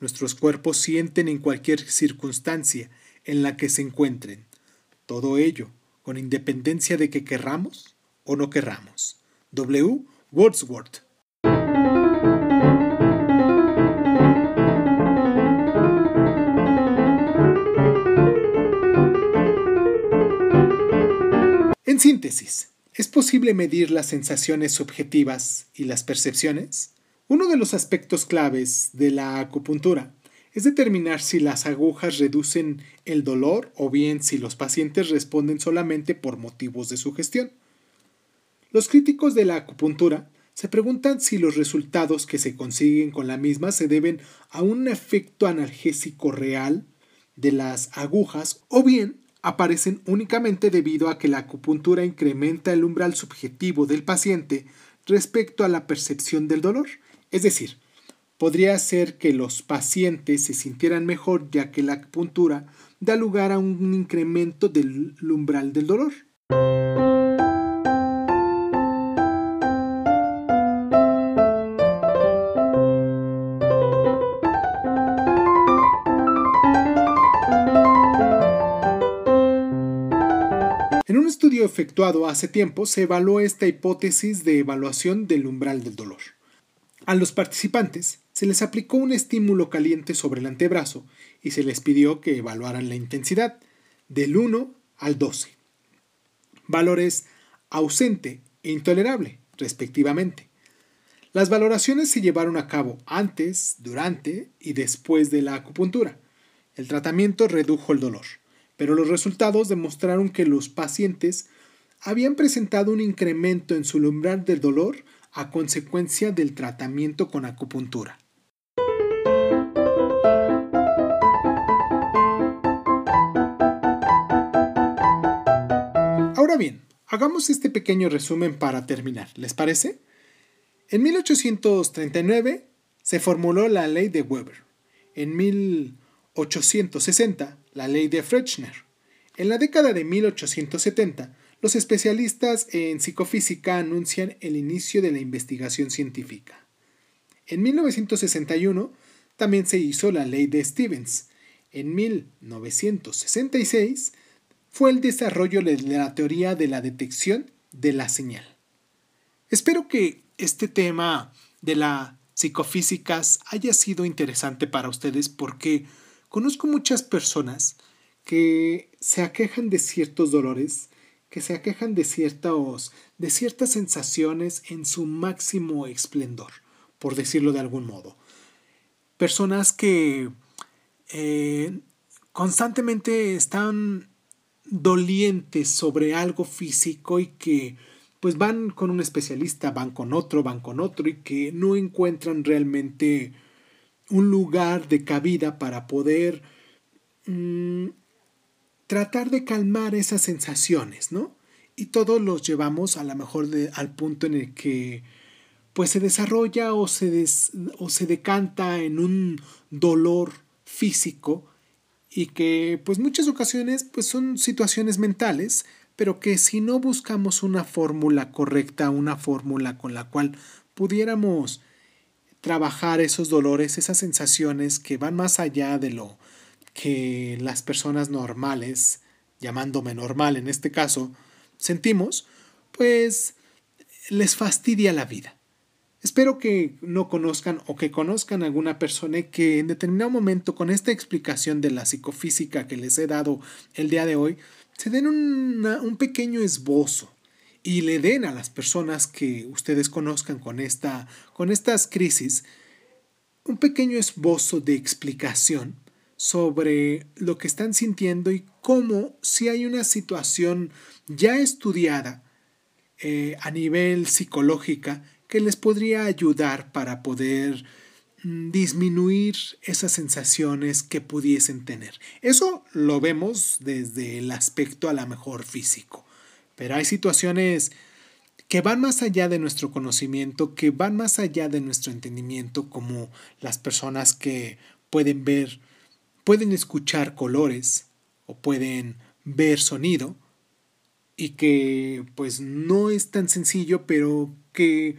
Nuestros 0.00 0.34
cuerpos 0.34 0.78
sienten 0.78 1.28
en 1.28 1.38
cualquier 1.38 1.78
circunstancia 1.78 2.90
en 3.24 3.42
la 3.44 3.56
que 3.56 3.68
se 3.68 3.82
encuentren. 3.82 4.46
Todo 5.06 5.38
ello, 5.38 5.70
con 6.02 6.18
independencia 6.18 6.96
de 6.96 7.08
que 7.08 7.22
querramos 7.22 7.94
o 8.24 8.36
no 8.36 8.50
querramos. 8.50 9.20
W. 9.52 10.04
Wordsworth. 10.30 11.02
En 21.84 22.00
síntesis, 22.00 22.72
¿Es 22.94 23.08
posible 23.08 23.54
medir 23.54 23.90
las 23.90 24.04
sensaciones 24.04 24.72
subjetivas 24.72 25.68
y 25.74 25.84
las 25.84 26.04
percepciones? 26.04 26.92
Uno 27.26 27.48
de 27.48 27.56
los 27.56 27.72
aspectos 27.72 28.26
claves 28.26 28.90
de 28.92 29.10
la 29.10 29.40
acupuntura 29.40 30.14
es 30.52 30.64
determinar 30.64 31.22
si 31.22 31.40
las 31.40 31.64
agujas 31.64 32.18
reducen 32.18 32.82
el 33.06 33.24
dolor 33.24 33.72
o 33.76 33.88
bien 33.88 34.22
si 34.22 34.36
los 34.36 34.56
pacientes 34.56 35.08
responden 35.08 35.58
solamente 35.58 36.14
por 36.14 36.36
motivos 36.36 36.90
de 36.90 36.98
sugestión. 36.98 37.50
Los 38.72 38.88
críticos 38.88 39.34
de 39.34 39.44
la 39.44 39.56
acupuntura 39.56 40.30
se 40.54 40.66
preguntan 40.66 41.20
si 41.20 41.36
los 41.36 41.56
resultados 41.56 42.26
que 42.26 42.38
se 42.38 42.56
consiguen 42.56 43.10
con 43.10 43.26
la 43.26 43.36
misma 43.36 43.70
se 43.70 43.86
deben 43.86 44.20
a 44.48 44.62
un 44.62 44.88
efecto 44.88 45.46
analgésico 45.46 46.32
real 46.32 46.86
de 47.36 47.52
las 47.52 47.90
agujas 47.92 48.64
o 48.68 48.82
bien 48.82 49.20
aparecen 49.42 50.00
únicamente 50.06 50.70
debido 50.70 51.10
a 51.10 51.18
que 51.18 51.28
la 51.28 51.38
acupuntura 51.38 52.06
incrementa 52.06 52.72
el 52.72 52.84
umbral 52.84 53.14
subjetivo 53.14 53.84
del 53.84 54.04
paciente 54.04 54.64
respecto 55.04 55.64
a 55.64 55.68
la 55.68 55.86
percepción 55.86 56.48
del 56.48 56.62
dolor. 56.62 56.86
Es 57.30 57.42
decir, 57.42 57.76
podría 58.38 58.78
ser 58.78 59.18
que 59.18 59.34
los 59.34 59.60
pacientes 59.60 60.44
se 60.44 60.54
sintieran 60.54 61.04
mejor 61.04 61.50
ya 61.50 61.70
que 61.72 61.82
la 61.82 61.94
acupuntura 61.94 62.72
da 63.00 63.16
lugar 63.16 63.52
a 63.52 63.58
un 63.58 63.92
incremento 63.92 64.70
del 64.70 65.14
umbral 65.20 65.74
del 65.74 65.86
dolor. 65.86 66.12
Efectuado 81.64 82.28
hace 82.28 82.48
tiempo 82.48 82.86
se 82.86 83.02
evaluó 83.02 83.40
esta 83.40 83.66
hipótesis 83.66 84.44
de 84.44 84.58
evaluación 84.58 85.26
del 85.26 85.46
umbral 85.46 85.82
del 85.82 85.96
dolor. 85.96 86.20
A 87.06 87.14
los 87.14 87.32
participantes 87.32 88.20
se 88.32 88.46
les 88.46 88.62
aplicó 88.62 88.96
un 88.96 89.12
estímulo 89.12 89.68
caliente 89.70 90.14
sobre 90.14 90.40
el 90.40 90.46
antebrazo 90.46 91.04
y 91.42 91.52
se 91.52 91.64
les 91.64 91.80
pidió 91.80 92.20
que 92.20 92.36
evaluaran 92.36 92.88
la 92.88 92.94
intensidad 92.94 93.58
del 94.08 94.36
1 94.36 94.74
al 94.98 95.18
12. 95.18 95.50
Valores 96.68 97.26
ausente 97.70 98.40
e 98.62 98.70
intolerable, 98.70 99.38
respectivamente. 99.56 100.48
Las 101.32 101.48
valoraciones 101.48 102.10
se 102.10 102.20
llevaron 102.20 102.56
a 102.56 102.68
cabo 102.68 102.98
antes, 103.06 103.76
durante 103.78 104.50
y 104.60 104.74
después 104.74 105.30
de 105.30 105.42
la 105.42 105.54
acupuntura. 105.54 106.18
El 106.76 106.88
tratamiento 106.88 107.48
redujo 107.48 107.92
el 107.92 108.00
dolor 108.00 108.26
pero 108.82 108.96
los 108.96 109.06
resultados 109.06 109.68
demostraron 109.68 110.28
que 110.28 110.44
los 110.44 110.68
pacientes 110.68 111.46
habían 112.00 112.34
presentado 112.34 112.90
un 112.90 113.00
incremento 113.00 113.76
en 113.76 113.84
su 113.84 113.98
umbral 113.98 114.44
del 114.44 114.60
dolor 114.60 115.04
a 115.30 115.52
consecuencia 115.52 116.32
del 116.32 116.52
tratamiento 116.52 117.30
con 117.30 117.44
acupuntura. 117.44 118.18
Ahora 126.34 126.56
bien, 126.56 126.82
hagamos 127.06 127.50
este 127.50 127.70
pequeño 127.70 128.08
resumen 128.08 128.58
para 128.58 128.84
terminar, 128.86 129.28
¿les 129.36 129.54
parece? 129.54 130.00
En 130.88 131.04
1839 131.04 132.66
se 133.00 133.20
formuló 133.20 133.68
la 133.68 133.86
ley 133.86 134.08
de 134.08 134.22
Weber. 134.22 134.64
En 135.14 135.36
1860 135.36 137.61
la 137.72 137.88
ley 137.88 138.08
de 138.08 138.22
Frechner. 138.22 138.84
En 139.36 139.48
la 139.48 139.58
década 139.58 139.92
de 139.92 140.04
1870, 140.04 141.36
los 141.60 141.76
especialistas 141.76 142.66
en 142.70 143.00
psicofísica 143.00 143.78
anuncian 143.78 144.36
el 144.40 144.56
inicio 144.56 145.00
de 145.00 145.12
la 145.12 145.20
investigación 145.20 145.90
científica. 145.90 146.66
En 147.46 147.62
1961 147.62 148.92
también 149.36 149.66
se 149.66 149.78
hizo 149.78 150.12
la 150.12 150.26
ley 150.26 150.46
de 150.46 150.64
Stevens. 150.64 151.28
En 151.70 151.94
1966 151.94 154.12
fue 154.70 154.90
el 154.90 155.00
desarrollo 155.00 155.62
de 155.62 155.80
la 155.82 156.14
teoría 156.14 156.54
de 156.54 156.68
la 156.68 156.80
detección 156.80 157.50
de 157.72 157.92
la 157.92 158.08
señal. 158.08 158.56
Espero 159.48 159.88
que 159.88 160.22
este 160.38 160.68
tema 160.68 161.32
de 161.60 161.76
la 161.76 162.18
psicofísicas 162.34 163.40
haya 163.46 163.72
sido 163.72 164.04
interesante 164.04 164.66
para 164.66 164.88
ustedes 164.88 165.28
porque 165.28 165.86
Conozco 166.32 166.66
muchas 166.66 167.02
personas 167.02 167.76
que 168.24 168.88
se 168.98 169.20
aquejan 169.20 169.68
de 169.68 169.78
ciertos 169.78 170.30
dolores, 170.30 170.88
que 171.28 171.42
se 171.42 171.52
aquejan 171.52 171.94
de, 171.94 172.04
ciertos, 172.04 172.90
de 173.18 173.28
ciertas 173.28 173.72
sensaciones 173.72 174.62
en 174.70 174.86
su 174.86 175.04
máximo 175.04 175.86
esplendor, 175.86 176.50
por 176.98 177.16
decirlo 177.16 177.52
de 177.52 177.60
algún 177.60 177.86
modo. 177.86 178.16
Personas 179.18 179.74
que 179.74 180.30
eh, 181.12 181.80
constantemente 182.32 183.34
están 183.36 184.08
dolientes 184.64 185.68
sobre 185.68 186.14
algo 186.14 186.44
físico 186.44 187.20
y 187.20 187.26
que 187.26 187.76
pues 188.20 188.38
van 188.38 188.70
con 188.70 188.88
un 188.88 189.00
especialista, 189.00 189.70
van 189.70 189.90
con 189.90 190.14
otro, 190.14 190.42
van 190.42 190.60
con 190.60 190.80
otro 190.80 191.10
y 191.10 191.16
que 191.16 191.52
no 191.52 191.76
encuentran 191.76 192.42
realmente 192.42 193.34
un 194.12 194.30
lugar 194.30 194.88
de 194.88 195.04
cabida 195.04 195.58
para 195.58 195.86
poder 195.86 196.42
mm, 197.26 197.88
tratar 198.86 199.30
de 199.30 199.44
calmar 199.44 199.94
esas 199.94 200.20
sensaciones, 200.20 201.12
¿no? 201.12 201.34
Y 201.76 201.86
todos 201.86 202.20
los 202.20 202.42
llevamos 202.42 202.98
a 202.98 203.04
lo 203.04 203.16
mejor 203.16 203.48
al 203.74 203.94
punto 203.94 204.26
en 204.26 204.34
el 204.34 204.54
que 204.54 205.02
pues 205.72 205.88
se 205.88 206.00
desarrolla 206.00 206.74
o 206.74 206.86
se, 206.86 207.24
o 207.78 207.88
se 207.88 208.06
decanta 208.06 208.78
en 208.78 208.98
un 208.98 209.40
dolor 209.70 210.32
físico 210.66 211.46
y 212.10 212.26
que 212.26 212.80
pues 212.84 212.98
muchas 212.98 213.28
ocasiones 213.28 213.84
pues 213.84 214.04
son 214.04 214.36
situaciones 214.36 214.98
mentales, 214.98 215.64
pero 215.96 216.20
que 216.20 216.36
si 216.36 216.60
no 216.60 216.78
buscamos 216.78 217.42
una 217.42 217.64
fórmula 217.64 218.30
correcta, 218.30 218.90
una 218.90 219.16
fórmula 219.16 219.78
con 219.78 219.94
la 219.94 220.10
cual 220.10 220.36
pudiéramos 220.74 221.62
trabajar 222.42 223.00
esos 223.00 223.30
dolores, 223.30 223.78
esas 223.78 223.96
sensaciones 223.96 224.78
que 224.78 224.98
van 224.98 225.14
más 225.14 225.40
allá 225.40 225.78
de 225.78 225.90
lo 225.90 226.18
que 226.74 227.38
las 227.40 227.62
personas 227.62 228.10
normales, 228.10 229.00
llamándome 229.40 229.94
normal 229.94 230.36
en 230.36 230.48
este 230.48 230.70
caso, 230.70 231.12
sentimos, 231.56 232.26
pues 232.72 233.34
les 234.10 234.34
fastidia 234.36 234.92
la 234.92 235.04
vida. 235.04 235.36
Espero 236.02 236.38
que 236.38 236.74
no 236.80 237.08
conozcan 237.08 237.62
o 237.66 237.76
que 237.76 237.92
conozcan 237.92 238.42
a 238.42 238.46
alguna 238.46 238.80
persona 238.80 239.22
que 239.22 239.60
en 239.60 239.68
determinado 239.68 240.10
momento 240.10 240.56
con 240.56 240.68
esta 240.68 240.90
explicación 240.90 241.60
de 241.60 241.70
la 241.70 241.86
psicofísica 241.86 242.66
que 242.66 242.76
les 242.76 242.98
he 242.98 243.06
dado 243.06 243.40
el 243.74 243.88
día 243.88 244.04
de 244.04 244.16
hoy, 244.16 244.36
se 244.76 244.90
den 244.90 245.06
un 245.06 245.96
pequeño 245.96 246.40
esbozo 246.40 247.08
y 247.62 247.82
le 247.82 247.98
den 247.98 248.24
a 248.24 248.32
las 248.32 248.50
personas 248.50 249.06
que 249.06 249.46
ustedes 249.46 249.88
conozcan 249.88 250.38
con, 250.38 250.60
esta, 250.60 251.06
con 251.32 251.50
estas 251.50 251.86
crisis 251.86 252.44
un 253.44 253.56
pequeño 253.56 253.98
esbozo 253.98 254.60
de 254.60 254.74
explicación 254.74 255.76
sobre 256.16 257.06
lo 257.16 257.38
que 257.38 257.48
están 257.48 257.74
sintiendo 257.74 258.30
y 258.30 258.44
cómo 258.60 259.18
si 259.22 259.48
hay 259.48 259.66
una 259.66 259.82
situación 259.82 260.70
ya 261.08 261.36
estudiada 261.38 262.22
eh, 263.00 263.36
a 263.40 263.50
nivel 263.50 264.06
psicológica 264.06 265.02
que 265.26 265.40
les 265.40 265.56
podría 265.56 266.04
ayudar 266.04 266.70
para 266.70 267.02
poder 267.02 267.64
mm, 268.22 268.52
disminuir 268.52 269.34
esas 269.62 269.90
sensaciones 269.90 270.84
que 270.84 271.00
pudiesen 271.00 271.64
tener. 271.64 271.98
Eso 272.20 272.64
lo 272.72 273.00
vemos 273.00 273.56
desde 273.58 274.18
el 274.18 274.30
aspecto 274.30 274.88
a 274.88 274.92
la 274.92 275.06
mejor 275.06 275.42
físico, 275.42 276.04
pero 276.56 276.74
hay 276.74 276.84
situaciones 276.84 277.72
que 278.48 278.60
van 278.60 278.80
más 278.80 279.02
allá 279.02 279.28
de 279.28 279.38
nuestro 279.38 279.70
conocimiento, 279.70 280.54
que 280.54 280.70
van 280.70 280.96
más 280.96 281.18
allá 281.18 281.48
de 281.48 281.60
nuestro 281.60 281.92
entendimiento, 281.92 282.68
como 282.68 283.10
las 283.40 283.58
personas 283.58 284.14
que 284.14 284.58
pueden 284.90 285.24
ver, 285.24 285.60
pueden 286.24 286.52
escuchar 286.52 287.14
colores 287.14 287.86
o 288.26 288.36
pueden 288.36 288.96
ver 289.24 289.58
sonido, 289.58 290.16
y 291.16 291.30
que 291.30 292.04
pues 292.14 292.40
no 292.40 292.90
es 292.90 293.10
tan 293.10 293.28
sencillo, 293.28 293.86
pero 293.86 294.34
que 294.52 294.96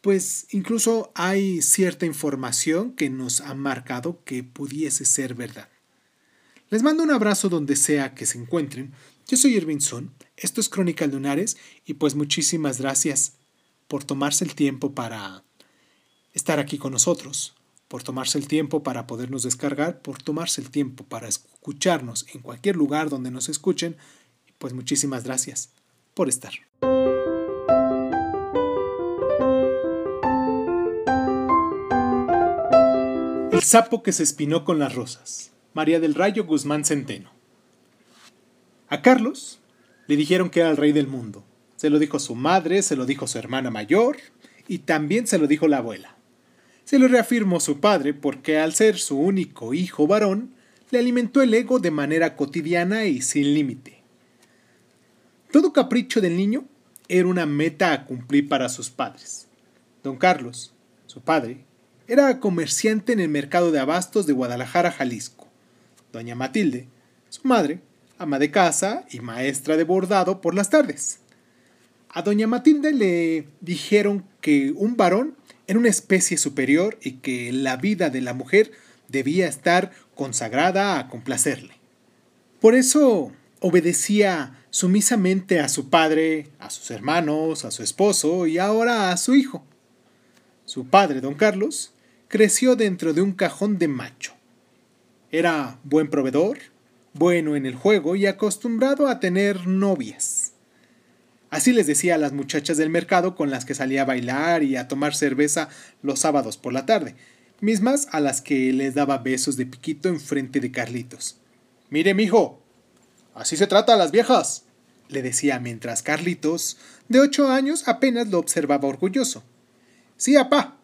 pues 0.00 0.46
incluso 0.50 1.12
hay 1.14 1.60
cierta 1.60 2.06
información 2.06 2.92
que 2.92 3.10
nos 3.10 3.40
ha 3.40 3.54
marcado 3.54 4.24
que 4.24 4.42
pudiese 4.42 5.04
ser 5.04 5.34
verdad. 5.34 5.68
Les 6.70 6.82
mando 6.82 7.02
un 7.02 7.10
abrazo 7.10 7.48
donde 7.48 7.76
sea 7.76 8.14
que 8.14 8.26
se 8.26 8.38
encuentren. 8.38 8.92
Yo 9.26 9.36
soy 9.36 9.56
Irving 9.56 9.80
esto 10.40 10.60
es 10.60 10.68
Crónica 10.70 11.06
Lunares 11.06 11.58
y 11.84 11.94
pues 11.94 12.14
muchísimas 12.14 12.80
gracias 12.80 13.34
por 13.88 14.04
tomarse 14.04 14.44
el 14.44 14.54
tiempo 14.54 14.94
para 14.94 15.44
estar 16.32 16.58
aquí 16.58 16.78
con 16.78 16.92
nosotros, 16.92 17.54
por 17.88 18.02
tomarse 18.02 18.38
el 18.38 18.48
tiempo 18.48 18.82
para 18.82 19.06
podernos 19.06 19.42
descargar, 19.42 20.00
por 20.00 20.22
tomarse 20.22 20.62
el 20.62 20.70
tiempo 20.70 21.04
para 21.04 21.28
escucharnos 21.28 22.26
en 22.32 22.40
cualquier 22.40 22.76
lugar 22.76 23.10
donde 23.10 23.30
nos 23.30 23.50
escuchen, 23.50 23.96
pues 24.58 24.72
muchísimas 24.72 25.24
gracias 25.24 25.72
por 26.14 26.28
estar. 26.28 26.52
El 33.52 33.62
sapo 33.62 34.02
que 34.02 34.12
se 34.12 34.22
espinó 34.22 34.64
con 34.64 34.78
las 34.78 34.94
rosas. 34.94 35.50
María 35.74 36.00
del 36.00 36.14
Rayo 36.14 36.46
Guzmán 36.46 36.84
Centeno. 36.84 37.30
A 38.88 39.02
Carlos 39.02 39.59
le 40.10 40.16
dijeron 40.16 40.50
que 40.50 40.58
era 40.58 40.70
el 40.70 40.76
rey 40.76 40.90
del 40.90 41.06
mundo. 41.06 41.44
Se 41.76 41.88
lo 41.88 42.00
dijo 42.00 42.18
su 42.18 42.34
madre, 42.34 42.82
se 42.82 42.96
lo 42.96 43.06
dijo 43.06 43.28
su 43.28 43.38
hermana 43.38 43.70
mayor 43.70 44.16
y 44.66 44.78
también 44.78 45.28
se 45.28 45.38
lo 45.38 45.46
dijo 45.46 45.68
la 45.68 45.76
abuela. 45.76 46.16
Se 46.84 46.98
lo 46.98 47.06
reafirmó 47.06 47.60
su 47.60 47.78
padre 47.78 48.12
porque 48.12 48.58
al 48.58 48.74
ser 48.74 48.98
su 48.98 49.16
único 49.16 49.72
hijo 49.72 50.08
varón, 50.08 50.52
le 50.90 50.98
alimentó 50.98 51.42
el 51.42 51.54
ego 51.54 51.78
de 51.78 51.92
manera 51.92 52.34
cotidiana 52.34 53.04
y 53.04 53.22
sin 53.22 53.54
límite. 53.54 54.02
Todo 55.52 55.72
capricho 55.72 56.20
del 56.20 56.36
niño 56.36 56.64
era 57.06 57.28
una 57.28 57.46
meta 57.46 57.92
a 57.92 58.04
cumplir 58.04 58.48
para 58.48 58.68
sus 58.68 58.90
padres. 58.90 59.46
Don 60.02 60.16
Carlos, 60.16 60.74
su 61.06 61.20
padre, 61.20 61.64
era 62.08 62.40
comerciante 62.40 63.12
en 63.12 63.20
el 63.20 63.28
mercado 63.28 63.70
de 63.70 63.78
abastos 63.78 64.26
de 64.26 64.32
Guadalajara, 64.32 64.90
Jalisco. 64.90 65.46
Doña 66.12 66.34
Matilde, 66.34 66.88
su 67.28 67.46
madre, 67.46 67.80
ama 68.20 68.38
de 68.38 68.50
casa 68.50 69.06
y 69.10 69.20
maestra 69.20 69.78
de 69.78 69.84
bordado 69.84 70.42
por 70.42 70.54
las 70.54 70.68
tardes. 70.68 71.20
A 72.10 72.20
doña 72.20 72.46
Matilde 72.46 72.92
le 72.92 73.48
dijeron 73.62 74.26
que 74.42 74.72
un 74.76 74.98
varón 74.98 75.36
era 75.66 75.78
una 75.78 75.88
especie 75.88 76.36
superior 76.36 76.98
y 77.00 77.12
que 77.12 77.50
la 77.50 77.76
vida 77.76 78.10
de 78.10 78.20
la 78.20 78.34
mujer 78.34 78.72
debía 79.08 79.48
estar 79.48 79.92
consagrada 80.14 80.98
a 80.98 81.08
complacerle. 81.08 81.74
Por 82.60 82.74
eso 82.74 83.32
obedecía 83.60 84.58
sumisamente 84.68 85.58
a 85.58 85.70
su 85.70 85.88
padre, 85.88 86.48
a 86.58 86.68
sus 86.68 86.90
hermanos, 86.90 87.64
a 87.64 87.70
su 87.70 87.82
esposo 87.82 88.46
y 88.46 88.58
ahora 88.58 89.12
a 89.12 89.16
su 89.16 89.34
hijo. 89.34 89.64
Su 90.66 90.88
padre, 90.88 91.22
don 91.22 91.36
Carlos, 91.36 91.94
creció 92.28 92.76
dentro 92.76 93.14
de 93.14 93.22
un 93.22 93.32
cajón 93.32 93.78
de 93.78 93.88
macho. 93.88 94.34
Era 95.30 95.78
buen 95.84 96.10
proveedor, 96.10 96.58
bueno 97.12 97.56
en 97.56 97.66
el 97.66 97.74
juego 97.74 98.16
y 98.16 98.26
acostumbrado 98.26 99.08
a 99.08 99.20
tener 99.20 99.66
novias. 99.66 100.52
Así 101.50 101.72
les 101.72 101.86
decía 101.86 102.14
a 102.14 102.18
las 102.18 102.32
muchachas 102.32 102.76
del 102.76 102.90
mercado 102.90 103.34
con 103.34 103.50
las 103.50 103.64
que 103.64 103.74
salía 103.74 104.02
a 104.02 104.06
bailar 104.06 104.62
y 104.62 104.76
a 104.76 104.88
tomar 104.88 105.14
cerveza 105.14 105.68
los 106.02 106.20
sábados 106.20 106.56
por 106.56 106.72
la 106.72 106.86
tarde, 106.86 107.16
mismas 107.60 108.06
a 108.12 108.20
las 108.20 108.40
que 108.40 108.72
les 108.72 108.94
daba 108.94 109.18
besos 109.18 109.56
de 109.56 109.66
piquito 109.66 110.08
en 110.08 110.20
frente 110.20 110.60
de 110.60 110.70
Carlitos. 110.70 111.38
Mire, 111.88 112.14
mijo, 112.14 112.62
así 113.34 113.56
se 113.56 113.66
trata 113.66 113.94
a 113.94 113.96
las 113.96 114.12
viejas, 114.12 114.64
le 115.08 115.22
decía 115.22 115.58
mientras 115.58 116.02
Carlitos, 116.02 116.78
de 117.08 117.18
ocho 117.18 117.50
años, 117.50 117.88
apenas 117.88 118.28
lo 118.28 118.38
observaba 118.38 118.88
orgulloso. 118.88 119.42
Sí, 120.16 120.36
apá, 120.36 120.76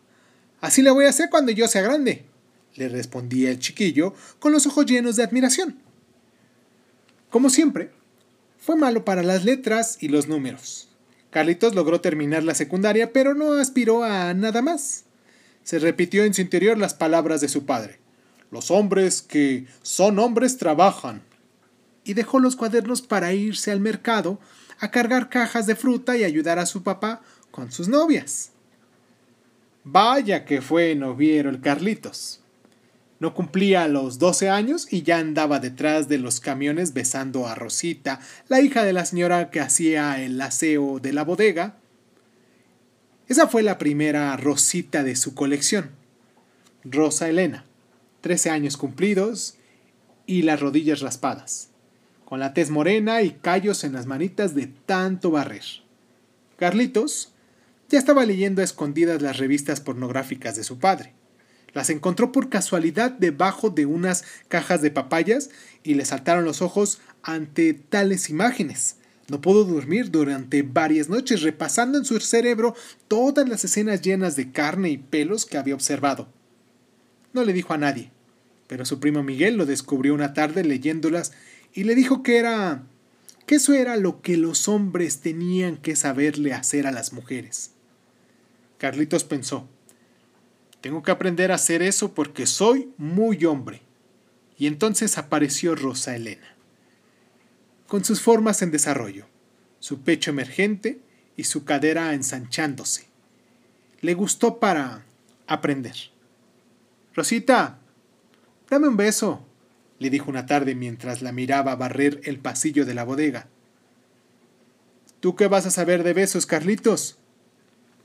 Así 0.60 0.82
le 0.82 0.90
voy 0.90 1.04
a 1.04 1.10
hacer 1.10 1.28
cuando 1.30 1.52
yo 1.52 1.68
sea 1.68 1.82
grande, 1.82 2.24
le 2.74 2.88
respondía 2.88 3.50
el 3.50 3.58
chiquillo 3.58 4.14
con 4.38 4.52
los 4.52 4.66
ojos 4.66 4.86
llenos 4.86 5.16
de 5.16 5.24
admiración. 5.24 5.78
Como 7.30 7.50
siempre, 7.50 7.90
fue 8.58 8.76
malo 8.76 9.04
para 9.04 9.22
las 9.22 9.44
letras 9.44 9.98
y 10.00 10.08
los 10.08 10.28
números. 10.28 10.88
Carlitos 11.30 11.74
logró 11.74 12.00
terminar 12.00 12.42
la 12.44 12.54
secundaria, 12.54 13.12
pero 13.12 13.34
no 13.34 13.52
aspiró 13.54 14.04
a 14.04 14.32
nada 14.34 14.62
más. 14.62 15.04
Se 15.62 15.78
repitió 15.78 16.24
en 16.24 16.34
su 16.34 16.40
interior 16.40 16.78
las 16.78 16.94
palabras 16.94 17.40
de 17.40 17.48
su 17.48 17.66
padre. 17.66 17.98
Los 18.50 18.70
hombres 18.70 19.22
que 19.22 19.66
son 19.82 20.18
hombres 20.18 20.56
trabajan. 20.56 21.22
Y 22.04 22.14
dejó 22.14 22.38
los 22.38 22.56
cuadernos 22.56 23.02
para 23.02 23.32
irse 23.32 23.72
al 23.72 23.80
mercado 23.80 24.40
a 24.78 24.90
cargar 24.90 25.28
cajas 25.28 25.66
de 25.66 25.74
fruta 25.74 26.16
y 26.16 26.24
ayudar 26.24 26.58
a 26.58 26.66
su 26.66 26.82
papá 26.82 27.20
con 27.50 27.72
sus 27.72 27.88
novias. 27.88 28.52
Vaya 29.84 30.44
que 30.44 30.62
fue 30.62 30.94
noviero 30.94 31.50
el 31.50 31.60
Carlitos. 31.60 32.40
No 33.18 33.32
cumplía 33.34 33.88
los 33.88 34.18
12 34.18 34.50
años 34.50 34.86
y 34.90 35.02
ya 35.02 35.18
andaba 35.18 35.58
detrás 35.58 36.08
de 36.08 36.18
los 36.18 36.40
camiones 36.40 36.92
besando 36.92 37.46
a 37.46 37.54
Rosita, 37.54 38.20
la 38.48 38.60
hija 38.60 38.84
de 38.84 38.92
la 38.92 39.06
señora 39.06 39.50
que 39.50 39.60
hacía 39.60 40.22
el 40.22 40.40
aseo 40.40 40.98
de 41.00 41.12
la 41.14 41.24
bodega. 41.24 41.76
Esa 43.26 43.48
fue 43.48 43.62
la 43.62 43.78
primera 43.78 44.36
Rosita 44.36 45.02
de 45.02 45.16
su 45.16 45.34
colección. 45.34 45.90
Rosa 46.84 47.28
Elena, 47.28 47.64
13 48.20 48.50
años 48.50 48.76
cumplidos 48.76 49.56
y 50.26 50.42
las 50.42 50.60
rodillas 50.60 51.00
raspadas, 51.00 51.70
con 52.24 52.38
la 52.38 52.52
tez 52.52 52.70
morena 52.70 53.22
y 53.22 53.30
callos 53.30 53.82
en 53.84 53.94
las 53.94 54.06
manitas 54.06 54.54
de 54.54 54.66
tanto 54.66 55.30
barrer. 55.30 55.64
Carlitos, 56.56 57.32
ya 57.88 57.98
estaba 57.98 58.26
leyendo 58.26 58.60
a 58.60 58.64
escondidas 58.64 59.22
las 59.22 59.38
revistas 59.38 59.80
pornográficas 59.80 60.56
de 60.56 60.64
su 60.64 60.78
padre. 60.78 61.14
Las 61.76 61.90
encontró 61.90 62.32
por 62.32 62.48
casualidad 62.48 63.10
debajo 63.10 63.68
de 63.68 63.84
unas 63.84 64.24
cajas 64.48 64.80
de 64.80 64.90
papayas 64.90 65.50
y 65.82 65.92
le 65.92 66.06
saltaron 66.06 66.46
los 66.46 66.62
ojos 66.62 67.00
ante 67.22 67.74
tales 67.74 68.30
imágenes. 68.30 68.96
No 69.28 69.42
pudo 69.42 69.64
dormir 69.64 70.10
durante 70.10 70.62
varias 70.62 71.10
noches 71.10 71.42
repasando 71.42 71.98
en 71.98 72.06
su 72.06 72.18
cerebro 72.18 72.74
todas 73.08 73.46
las 73.46 73.62
escenas 73.62 74.00
llenas 74.00 74.36
de 74.36 74.52
carne 74.52 74.88
y 74.88 74.96
pelos 74.96 75.44
que 75.44 75.58
había 75.58 75.74
observado. 75.74 76.28
No 77.34 77.44
le 77.44 77.52
dijo 77.52 77.74
a 77.74 77.78
nadie, 77.78 78.10
pero 78.68 78.86
su 78.86 78.98
primo 78.98 79.22
Miguel 79.22 79.58
lo 79.58 79.66
descubrió 79.66 80.14
una 80.14 80.32
tarde 80.32 80.64
leyéndolas 80.64 81.34
y 81.74 81.84
le 81.84 81.94
dijo 81.94 82.22
que 82.22 82.38
era 82.38 82.84
que 83.44 83.56
eso 83.56 83.74
era 83.74 83.98
lo 83.98 84.22
que 84.22 84.38
los 84.38 84.66
hombres 84.68 85.20
tenían 85.20 85.76
que 85.76 85.94
saberle 85.94 86.54
hacer 86.54 86.86
a 86.86 86.90
las 86.90 87.12
mujeres. 87.12 87.72
Carlitos 88.78 89.24
pensó, 89.24 89.68
tengo 90.86 91.02
que 91.02 91.10
aprender 91.10 91.50
a 91.50 91.56
hacer 91.56 91.82
eso 91.82 92.14
porque 92.14 92.46
soy 92.46 92.92
muy 92.96 93.44
hombre. 93.44 93.82
Y 94.56 94.68
entonces 94.68 95.18
apareció 95.18 95.74
Rosa 95.74 96.14
Elena, 96.14 96.54
con 97.88 98.04
sus 98.04 98.20
formas 98.20 98.62
en 98.62 98.70
desarrollo, 98.70 99.26
su 99.80 100.02
pecho 100.02 100.30
emergente 100.30 101.00
y 101.36 101.42
su 101.42 101.64
cadera 101.64 102.14
ensanchándose. 102.14 103.08
Le 104.00 104.14
gustó 104.14 104.60
para 104.60 105.04
aprender. 105.48 105.96
Rosita, 107.16 107.80
dame 108.70 108.86
un 108.86 108.96
beso, 108.96 109.44
le 109.98 110.08
dijo 110.08 110.30
una 110.30 110.46
tarde 110.46 110.76
mientras 110.76 111.20
la 111.20 111.32
miraba 111.32 111.74
barrer 111.74 112.20
el 112.22 112.38
pasillo 112.38 112.86
de 112.86 112.94
la 112.94 113.02
bodega. 113.02 113.48
¿Tú 115.18 115.34
qué 115.34 115.48
vas 115.48 115.66
a 115.66 115.72
saber 115.72 116.04
de 116.04 116.12
besos, 116.12 116.46
Carlitos? 116.46 117.18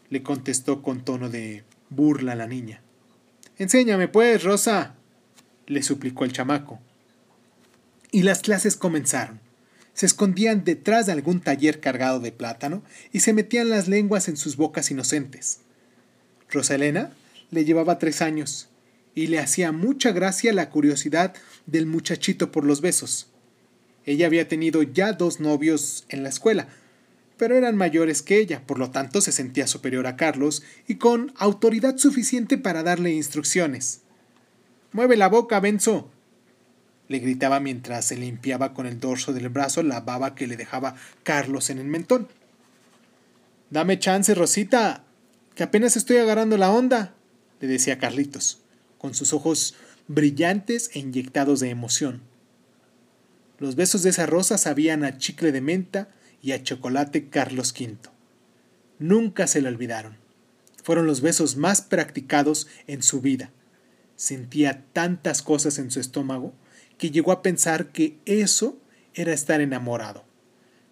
le 0.09 0.23
contestó 0.23 0.81
con 0.81 1.05
tono 1.05 1.29
de 1.29 1.63
burla 1.91 2.34
la 2.34 2.47
niña. 2.47 2.82
Enséñame, 3.60 4.08
pues, 4.08 4.43
Rosa, 4.43 4.95
le 5.67 5.84
suplicó 5.84 6.25
el 6.25 6.34
chamaco. 6.34 6.80
Y 8.12 8.23
las 8.23 8.39
clases 8.39 8.75
comenzaron. 8.75 9.39
Se 9.93 10.08
escondían 10.08 10.63
detrás 10.63 11.06
de 11.06 11.12
algún 11.12 11.41
taller 11.41 11.80
cargado 11.80 12.19
de 12.19 12.32
plátano 12.32 12.82
y 13.12 13.19
se 13.19 13.34
metían 13.34 13.69
las 13.69 13.88
lenguas 13.88 14.27
en 14.30 14.38
sus 14.38 14.56
bocas 14.56 14.89
inocentes. 14.89 15.60
Rosa 16.49 16.75
Elena 16.75 17.12
le 17.51 17.65
llevaba 17.65 17.99
tres 17.99 18.21
años 18.21 18.69
y 19.13 19.27
le 19.27 19.39
hacía 19.39 19.71
mucha 19.71 20.12
gracia 20.12 20.54
la 20.54 20.69
curiosidad 20.69 21.34
del 21.65 21.86
muchachito 21.86 22.51
por 22.51 22.65
los 22.65 22.82
besos. 22.82 23.27
Ella 24.06 24.25
había 24.25 24.47
tenido 24.47 24.82
ya 24.82 25.13
dos 25.13 25.39
novios 25.39 26.06
en 26.10 26.23
la 26.23 26.30
escuela, 26.30 26.67
pero 27.41 27.58
eran 27.58 27.75
mayores 27.75 28.21
que 28.21 28.38
ella, 28.38 28.62
por 28.67 28.77
lo 28.77 28.91
tanto 28.91 29.19
se 29.19 29.32
sentía 29.32 29.65
superior 29.65 30.06
a 30.06 30.15
Carlos 30.15 30.62
y 30.88 30.97
con 30.97 31.34
autoridad 31.38 31.97
suficiente 31.97 32.60
para 32.60 32.84
darle 32.84 33.13
instrucciones. 33.13 34.01
Mueve 34.91 35.17
la 35.17 35.27
boca, 35.27 35.60
Benzo. 35.60 36.12
le 37.08 37.17
gritaba 37.17 37.60
mientras 37.60 38.06
se 38.06 38.15
limpiaba 38.15 38.75
con 38.75 38.86
el 38.86 38.99
dorso 38.99 39.34
del 39.34 39.49
brazo 39.49 39.82
la 39.82 40.01
baba 40.01 40.36
que 40.36 40.45
le 40.45 40.56
dejaba 40.56 40.93
Carlos 41.23 41.71
en 41.71 41.80
el 41.80 41.88
mentón. 41.88 42.27
Dame 43.71 43.97
chance, 43.97 44.36
Rosita, 44.36 45.04
que 45.56 45.63
apenas 45.63 45.97
estoy 45.97 46.17
agarrando 46.17 46.58
la 46.58 46.69
onda, 46.69 47.15
le 47.60 47.67
decía 47.67 47.97
Carlitos 47.97 48.62
con 48.99 49.15
sus 49.15 49.34
ojos 49.34 49.73
brillantes 50.08 50.91
e 50.93 50.99
inyectados 50.99 51.60
de 51.60 51.71
emoción. 51.71 52.21
Los 53.58 53.75
besos 53.75 54.04
de 54.04 54.12
esa 54.12 54.27
rosa 54.27 54.60
sabían 54.60 55.04
a 55.04 55.17
chicle 55.17 55.51
de 55.51 55.62
menta 55.62 56.10
y 56.41 56.54
a 56.54 56.63
chocolate 56.63 57.30
Carlos 57.30 57.73
V. 57.80 57.97
Nunca 58.99 59.47
se 59.47 59.62
le 59.62 59.69
olvidaron. 59.69 60.17
Fueron 60.84 61.06
los 61.06 61.21
besos 61.21 61.58
más 61.58 61.82
practicados 61.82 62.67
en 62.88 63.04
su 63.04 63.21
vida. 63.21 63.51
Sentía 64.15 64.86
tantas 64.93 65.41
cosas 65.41 65.77
en 65.77 65.91
su 65.91 65.99
estómago 65.99 66.54
que 66.97 67.12
llegó 67.12 67.32
a 67.32 67.41
pensar 67.41 67.91
que 67.91 68.17
eso 68.25 68.80
era 69.13 69.34
estar 69.34 69.62
enamorado. 69.62 70.23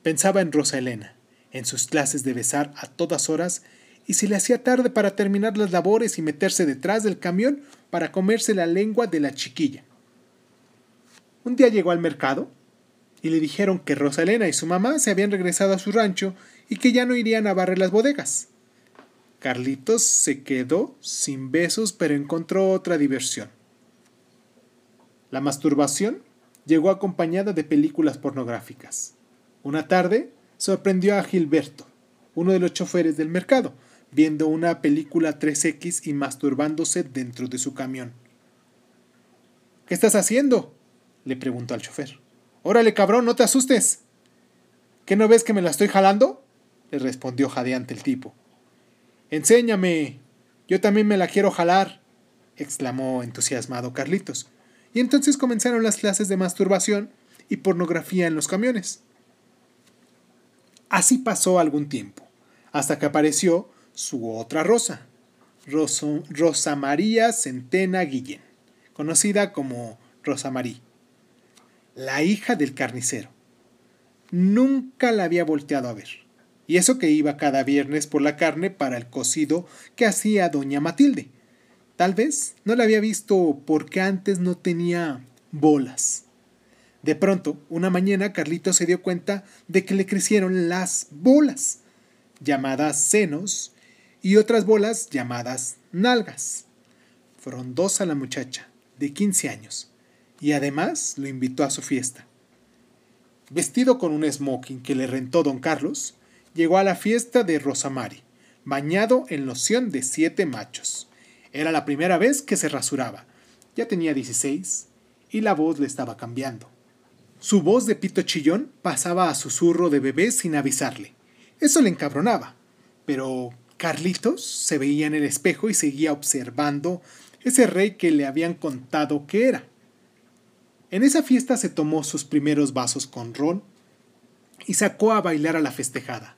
Pensaba 0.04 0.42
en 0.42 0.52
Rosa 0.52 0.78
Elena, 0.78 1.16
en 1.52 1.66
sus 1.66 1.88
clases 1.88 2.24
de 2.24 2.34
besar 2.34 2.74
a 2.78 2.88
todas 2.88 3.30
horas 3.30 3.64
y 4.06 4.14
se 4.16 4.28
le 4.28 4.36
hacía 4.36 4.64
tarde 4.64 4.90
para 4.90 5.16
terminar 5.16 5.58
las 5.58 5.72
labores 5.72 6.18
y 6.18 6.22
meterse 6.22 6.66
detrás 6.66 7.04
del 7.04 7.20
camión 7.20 7.62
para 7.90 8.12
comerse 8.12 8.56
la 8.56 8.66
lengua 8.66 9.08
de 9.08 9.20
la 9.20 9.34
chiquilla. 9.34 9.84
Un 11.44 11.56
día 11.56 11.68
llegó 11.68 11.92
al 11.92 12.00
mercado 12.00 12.50
y 13.22 13.30
le 13.30 13.40
dijeron 13.40 13.80
que 13.80 13.96
Rosalena 13.96 14.48
y 14.48 14.54
su 14.54 14.66
mamá 14.66 15.00
se 15.00 15.12
habían 15.12 15.32
regresado 15.32 15.74
a 15.74 15.80
su 15.80 15.92
rancho 15.92 16.34
y 16.70 16.78
que 16.78 16.92
ya 16.92 17.06
no 17.06 17.16
irían 17.16 17.48
a 17.48 17.54
barrer 17.54 17.78
las 17.78 17.92
bodegas. 17.92 18.50
Carlitos 19.40 20.04
se 20.04 20.44
quedó 20.44 20.96
sin 21.00 21.52
besos 21.52 21.94
pero 21.94 22.16
encontró 22.16 22.72
otra 22.72 22.98
diversión. 22.98 23.50
La 25.32 25.42
masturbación 25.42 26.24
llegó 26.66 26.90
acompañada 26.90 27.54
de 27.54 27.64
películas 27.64 28.18
pornográficas. 28.18 29.16
Una 29.64 29.88
tarde 29.88 30.32
sorprendió 30.58 31.18
a 31.18 31.24
Gilberto, 31.24 31.88
uno 32.36 32.52
de 32.52 32.60
los 32.60 32.74
choferes 32.74 33.18
del 33.18 33.30
mercado, 33.30 33.74
viendo 34.12 34.48
una 34.48 34.82
película 34.82 35.40
3X 35.40 36.08
y 36.08 36.14
masturbándose 36.14 37.04
dentro 37.04 37.48
de 37.48 37.58
su 37.58 37.74
camión. 37.74 38.14
¿Qué 39.86 39.94
estás 39.94 40.16
haciendo? 40.16 40.76
le 41.26 41.36
preguntó 41.36 41.74
al 41.74 41.82
chofer. 41.82 42.20
Órale, 42.70 42.94
cabrón, 42.94 43.26
no 43.26 43.36
te 43.36 43.42
asustes. 43.42 44.02
¿Qué 45.06 45.16
no 45.16 45.28
ves 45.28 45.44
que 45.44 45.54
me 45.54 45.64
la 45.64 45.72
estoy 45.72 45.88
jalando? 45.88 46.46
le 46.92 47.00
respondió 47.00 47.50
jadeante 47.50 47.96
el 47.96 48.04
tipo. 48.04 48.36
Enséñame. 49.32 50.20
Yo 50.68 50.80
también 50.80 51.08
me 51.08 51.18
la 51.18 51.28
quiero 51.28 51.50
jalar, 51.50 52.00
exclamó 52.58 53.24
entusiasmado 53.24 53.92
Carlitos. 53.94 54.50
Y 54.94 55.00
entonces 55.00 55.36
comenzaron 55.36 55.82
las 55.82 55.98
clases 55.98 56.28
de 56.28 56.38
masturbación 56.38 57.10
y 57.50 57.58
pornografía 57.58 58.28
en 58.28 58.36
los 58.36 58.48
camiones. 58.48 59.00
Así 60.90 61.18
pasó 61.18 61.58
algún 61.58 61.90
tiempo, 61.90 62.28
hasta 62.72 63.00
que 63.00 63.08
apareció 63.08 63.68
su 63.96 64.32
otra 64.32 64.62
Rosa, 64.62 65.08
Rosa 65.66 66.76
María 66.76 67.34
Centena 67.34 68.02
Guillén, 68.02 68.42
conocida 68.94 69.54
como 69.54 69.98
Rosa 70.22 70.52
María, 70.52 70.80
la 72.00 72.24
hija 72.24 72.56
del 72.56 72.74
carnicero. 72.74 73.30
Nunca 74.32 75.12
la 75.12 75.26
había 75.26 75.44
volteado 75.44 75.90
a 75.90 75.94
ver, 75.94 76.08
y 76.66 76.78
eso 76.78 76.98
que 76.98 77.12
iba 77.12 77.36
cada 77.36 77.64
viernes 77.66 78.08
por 78.08 78.22
la 78.22 78.38
carne 78.38 78.70
para 78.70 78.96
el 78.96 79.08
cocido 79.08 79.68
que 79.98 80.06
hacía 80.06 80.48
doña 80.48 80.80
Matilde. 80.80 81.28
Tal 81.98 82.14
vez 82.14 82.56
no 82.64 82.76
la 82.76 82.86
había 82.86 83.02
visto 83.02 83.62
porque 83.66 84.00
antes 84.00 84.40
no 84.40 84.56
tenía 84.56 85.26
bolas. 85.52 86.24
De 87.04 87.16
pronto, 87.16 87.62
una 87.68 87.90
mañana, 87.90 88.32
Carlito 88.32 88.72
se 88.72 88.86
dio 88.86 89.02
cuenta 89.02 89.44
de 89.68 89.84
que 89.84 89.94
le 89.94 90.06
crecieron 90.06 90.70
las 90.70 91.08
bolas, 91.12 91.80
llamadas 92.40 93.04
senos, 93.04 93.74
y 94.22 94.38
otras 94.38 94.66
bolas 94.66 95.10
llamadas 95.10 95.76
nalgas. 95.92 96.64
Frondosa 97.38 98.06
la 98.06 98.16
muchacha, 98.16 98.70
de 98.98 99.12
15 99.12 99.50
años, 99.50 99.88
y 100.39 100.54
además 100.54 101.15
lo 101.17 101.28
invitó 101.28 101.63
a 101.63 101.69
su 101.69 101.82
fiesta. 101.82 102.25
Vestido 103.49 103.97
con 103.97 104.12
un 104.12 104.32
smoking 104.32 104.82
que 104.82 104.95
le 104.95 105.08
rentó 105.08 105.43
don 105.43 105.60
Carlos, 105.60 106.15
llegó 106.54 106.78
a 106.78 106.84
la 106.84 106.95
fiesta 106.95 107.43
de 107.43 107.60
Rosamari, 107.60 108.21
bañado 108.63 109.25
en 109.30 109.45
loción 109.45 109.91
de 109.91 110.04
siete 110.04 110.45
machos. 110.45 111.08
Era 111.52 111.71
la 111.71 111.86
primera 111.86 112.17
vez 112.17 112.41
que 112.41 112.58
se 112.58 112.69
rasuraba. 112.69 113.25
Ya 113.75 113.88
tenía 113.88 114.13
16 114.13 114.88
y 115.32 115.41
la 115.41 115.54
voz 115.54 115.80
le 115.80 115.88
estaba 115.88 116.17
cambiando. 116.17 116.69
Su 117.39 117.62
voz 117.62 117.86
de 117.86 117.95
pito 117.95 118.21
chillón 118.21 118.71
pasaba 118.82 119.30
a 119.30 119.36
susurro 119.36 119.89
de 119.89 119.99
bebé 119.99 120.32
sin 120.32 120.56
avisarle. 120.56 121.13
Eso 121.60 121.82
le 121.82 121.89
encabronaba, 121.89 122.56
pero 123.06 123.52
Carlitos 123.78 124.45
se 124.45 124.78
veía 124.78 125.08
en 125.08 125.15
el 125.15 125.23
espejo 125.23 125.69
y 125.69 125.73
seguía 125.73 126.12
observando 126.12 127.02
ese 127.41 127.65
rey 127.65 127.91
que 127.91 128.12
le 128.12 128.25
habían 128.25 128.54
contado 128.54 129.25
que 129.25 129.47
era. 129.47 129.63
En 130.91 131.04
esa 131.04 131.21
fiesta 131.21 131.56
se 131.56 131.69
tomó 131.69 132.04
sus 132.04 132.23
primeros 132.23 132.73
vasos 132.73 133.06
con 133.06 133.36
ron 133.36 133.62
y 134.65 134.73
sacó 134.73 135.13
a 135.13 135.21
bailar 135.21 135.56
a 135.56 135.62
la 135.62 135.71
festejada. 135.71 136.36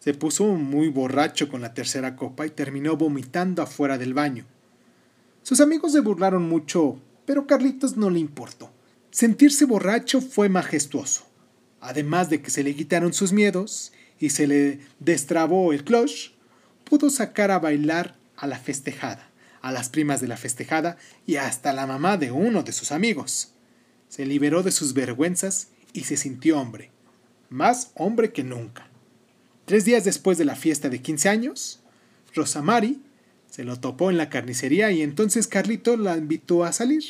Se 0.00 0.14
puso 0.14 0.46
muy 0.46 0.88
borracho 0.88 1.48
con 1.48 1.60
la 1.60 1.74
tercera 1.74 2.16
copa 2.16 2.44
y 2.44 2.50
terminó 2.50 2.96
vomitando 2.96 3.62
afuera 3.62 3.96
del 3.96 4.14
baño. 4.14 4.46
Sus 5.44 5.60
amigos 5.60 5.92
se 5.92 6.00
burlaron 6.00 6.48
mucho, 6.48 7.00
pero 7.24 7.46
Carlitos 7.46 7.96
no 7.96 8.10
le 8.10 8.18
importó. 8.18 8.70
Sentirse 9.12 9.64
borracho 9.64 10.20
fue 10.20 10.48
majestuoso. 10.48 11.26
Además 11.80 12.30
de 12.30 12.42
que 12.42 12.50
se 12.50 12.64
le 12.64 12.74
quitaron 12.74 13.12
sus 13.12 13.32
miedos 13.32 13.92
y 14.18 14.30
se 14.30 14.48
le 14.48 14.80
destrabó 14.98 15.72
el 15.72 15.84
cloche, 15.84 16.32
pudo 16.82 17.10
sacar 17.10 17.52
a 17.52 17.60
bailar 17.60 18.16
a 18.36 18.48
la 18.48 18.58
festejada, 18.58 19.30
a 19.62 19.70
las 19.70 19.88
primas 19.88 20.20
de 20.20 20.26
la 20.26 20.36
festejada 20.36 20.96
y 21.26 21.36
hasta 21.36 21.72
la 21.72 21.86
mamá 21.86 22.16
de 22.16 22.32
uno 22.32 22.64
de 22.64 22.72
sus 22.72 22.90
amigos. 22.90 23.52
Se 24.08 24.26
liberó 24.26 24.62
de 24.62 24.72
sus 24.72 24.94
vergüenzas 24.94 25.68
y 25.92 26.04
se 26.04 26.16
sintió 26.16 26.58
hombre, 26.58 26.90
más 27.50 27.92
hombre 27.94 28.32
que 28.32 28.44
nunca. 28.44 28.88
Tres 29.64 29.84
días 29.84 30.04
después 30.04 30.38
de 30.38 30.44
la 30.44 30.56
fiesta 30.56 30.88
de 30.88 31.02
15 31.02 31.28
años, 31.28 31.80
Rosamari 32.34 33.02
se 33.50 33.64
lo 33.64 33.78
topó 33.78 34.10
en 34.10 34.16
la 34.16 34.28
carnicería 34.28 34.90
y 34.92 35.02
entonces 35.02 35.46
Carlito 35.46 35.96
la 35.96 36.16
invitó 36.16 36.64
a 36.64 36.72
salir. 36.72 37.02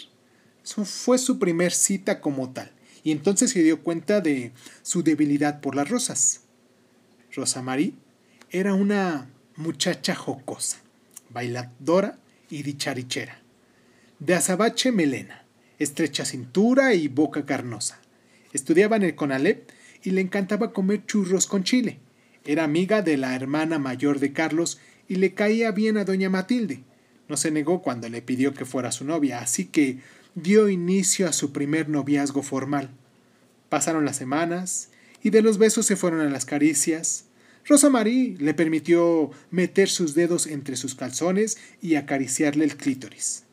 Eso 0.65 0.85
fue 0.85 1.19
su 1.19 1.39
primer 1.39 1.73
cita 1.73 2.21
como 2.21 2.53
tal, 2.53 2.73
y 3.03 3.13
entonces 3.13 3.51
se 3.51 3.63
dio 3.63 3.83
cuenta 3.83 4.21
de 4.21 4.53
su 4.83 5.03
debilidad 5.03 5.61
por 5.61 5.75
las 5.75 5.89
rosas. 5.89 6.43
Rosamari 7.33 7.95
era 8.51 8.75
una 8.75 9.31
muchacha 9.57 10.15
jocosa, 10.15 10.79
bailadora 11.31 12.19
y 12.51 12.63
dicharichera. 12.63 13.41
De 14.19 14.35
azabache 14.35 14.93
melena, 14.93 15.45
estrecha 15.79 16.25
cintura 16.25 16.95
y 16.95 17.09
boca 17.09 17.47
carnosa. 17.47 18.01
Estudiaba 18.53 18.97
en 18.97 19.03
el 19.03 19.15
CONALEP 19.15 19.71
y 20.03 20.11
le 20.11 20.21
encantaba 20.21 20.73
comer 20.73 21.05
churros 21.07 21.47
con 21.47 21.65
chile. 21.65 21.99
Era 22.45 22.65
amiga 22.65 23.03
de 23.03 23.17
la 23.17 23.35
hermana 23.35 23.79
mayor 23.79 24.21
de 24.21 24.33
Carlos 24.33 24.79
y 25.09 25.17
le 25.17 25.35
caía 25.35 25.71
bien 25.71 25.97
a 25.97 26.05
doña 26.05 26.31
Matilde. 26.31 26.83
No 27.29 27.37
se 27.37 27.51
negó 27.51 27.83
cuando 27.83 28.09
le 28.09 28.23
pidió 28.23 28.55
que 28.55 28.65
fuera 28.65 28.93
su 28.93 29.05
novia, 29.05 29.41
así 29.41 29.67
que 29.67 29.99
dio 30.35 30.69
inicio 30.69 31.29
a 31.29 31.33
su 31.33 31.53
primer 31.53 31.89
noviazgo 31.89 32.43
formal. 32.43 32.91
Pasaron 33.69 34.05
las 34.05 34.17
semanas 34.17 34.91
y 35.23 35.31
de 35.31 35.43
los 35.43 35.59
besos 35.59 35.87
se 35.87 35.97
fueron 35.97 36.21
a 36.21 36.31
las 36.31 36.47
caricias. 36.47 37.27
Rosa 37.67 37.91
Marie 37.91 38.37
le 38.39 38.55
permitió 38.55 39.31
meter 39.51 39.91
sus 39.91 40.15
dedos 40.15 40.47
entre 40.47 40.77
sus 40.77 40.95
calzones 40.95 41.59
y 41.83 41.97
acariciarle 41.97 42.65
el 42.65 42.77
clítoris. 42.77 43.45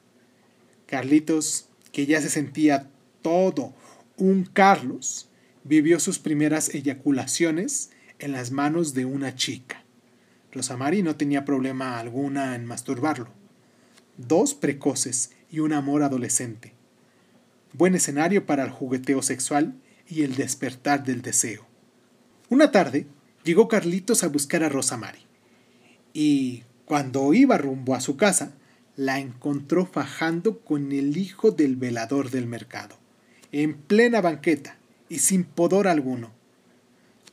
Carlitos, 0.85 1.67
que 1.95 2.05
ya 2.05 2.19
se 2.19 2.29
sentía 2.29 2.89
todo 3.21 3.73
un 4.17 4.43
Carlos, 4.43 5.29
vivió 5.63 6.01
sus 6.01 6.19
primeras 6.19 6.67
eyaculaciones 6.75 7.89
en 8.19 8.33
las 8.33 8.51
manos 8.51 8.93
de 8.93 9.05
una 9.05 9.35
chica. 9.35 9.85
Rosa 10.51 10.75
Marie 10.75 11.03
no 11.03 11.15
tenía 11.15 11.45
problema 11.45 11.97
alguna 11.97 12.55
en 12.55 12.65
masturbarlo. 12.65 13.29
Dos 14.17 14.53
precoces 14.55 15.31
y 15.49 15.59
un 15.59 15.71
amor 15.71 16.03
adolescente. 16.03 16.73
Buen 17.71 17.95
escenario 17.95 18.45
para 18.45 18.65
el 18.65 18.71
jugueteo 18.71 19.21
sexual 19.21 19.73
y 20.09 20.23
el 20.23 20.35
despertar 20.35 21.05
del 21.05 21.21
deseo. 21.21 21.65
Una 22.49 22.71
tarde 22.71 23.07
llegó 23.45 23.69
Carlitos 23.69 24.25
a 24.25 24.27
buscar 24.27 24.65
a 24.65 24.69
Rosa 24.69 24.97
Mari 24.97 25.19
y 26.13 26.63
cuando 26.83 27.33
iba 27.33 27.57
rumbo 27.57 27.95
a 27.95 28.01
su 28.01 28.17
casa 28.17 28.51
la 28.95 29.19
encontró 29.19 29.85
fajando 29.85 30.59
con 30.59 30.91
el 30.91 31.17
hijo 31.17 31.51
del 31.51 31.75
velador 31.75 32.31
del 32.31 32.47
mercado, 32.47 32.97
en 33.51 33.75
plena 33.75 34.21
banqueta 34.21 34.77
y 35.09 35.19
sin 35.19 35.43
pudor 35.43 35.87
alguno. 35.87 36.31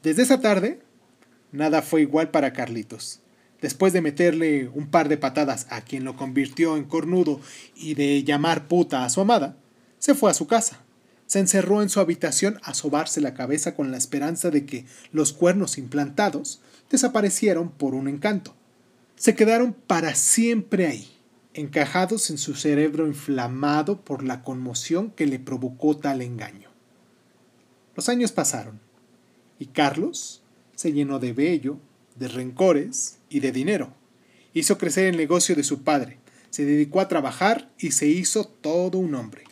Desde 0.03 0.23
esa 0.23 0.41
tarde, 0.41 0.81
nada 1.53 1.83
fue 1.83 2.03
igual 2.03 2.31
para 2.31 2.53
Carlitos. 2.53 3.21
Después 3.61 3.93
de 3.93 4.01
meterle 4.01 4.69
un 4.69 4.89
par 4.89 5.09
de 5.09 5.17
patadas 5.17 5.67
a 5.71 5.83
quien 5.83 6.05
lo 6.05 6.17
convirtió 6.17 6.77
en 6.77 6.85
cornudo 6.85 7.41
y 7.77 7.95
de 7.95 8.25
llamar 8.25 8.67
puta 8.67 9.05
a 9.05 9.09
su 9.11 9.21
amada, 9.21 9.57
se 9.99 10.15
fue 10.15 10.31
a 10.31 10.35
su 10.35 10.49
casa 10.49 10.83
se 11.33 11.39
encerró 11.39 11.81
en 11.81 11.89
su 11.89 11.99
habitación 11.99 12.59
a 12.63 12.75
sobarse 12.75 13.23
la 13.23 13.33
cabeza 13.33 13.75
con 13.75 13.91
la 13.91 13.97
esperanza 13.97 14.51
de 14.51 14.67
que 14.67 14.85
los 15.13 15.33
cuernos 15.33 15.79
implantados 15.79 16.61
desaparecieron 16.91 17.71
por 17.71 17.95
un 17.95 18.07
encanto. 18.07 18.55
Se 19.17 19.35
quedaron 19.35 19.73
para 19.73 20.15
siempre 20.15 20.87
ahí, 20.87 21.09
encajados 21.55 22.31
en 22.31 22.39
su 22.39 22.55
cerebro 22.55 23.07
inflamado 23.07 24.01
por 24.01 24.25
la 24.25 24.43
conmoción 24.43 25.11
que 25.11 25.27
le 25.27 25.39
provocó 25.39 25.97
tal 25.97 26.23
engaño. 26.23 26.71
Los 27.95 28.09
años 28.09 28.33
pasaron, 28.33 28.81
y 29.59 29.67
Carlos 29.67 30.43
se 30.75 30.93
llenó 30.93 31.19
de 31.19 31.33
vello, 31.33 31.79
de 32.17 32.29
rencores 32.29 33.19
y 33.29 33.41
de 33.41 33.53
dinero. 33.53 33.95
Hizo 34.55 34.79
crecer 34.79 35.07
el 35.07 35.17
negocio 35.17 35.55
de 35.55 35.65
su 35.65 35.83
padre, 35.83 36.19
se 36.51 36.65
dedicó 36.65 37.01
a 37.01 37.09
trabajar 37.09 37.71
y 37.79 37.93
se 37.93 38.07
hizo 38.07 38.45
todo 38.45 38.99
un 38.99 39.15
hombre. 39.15 39.45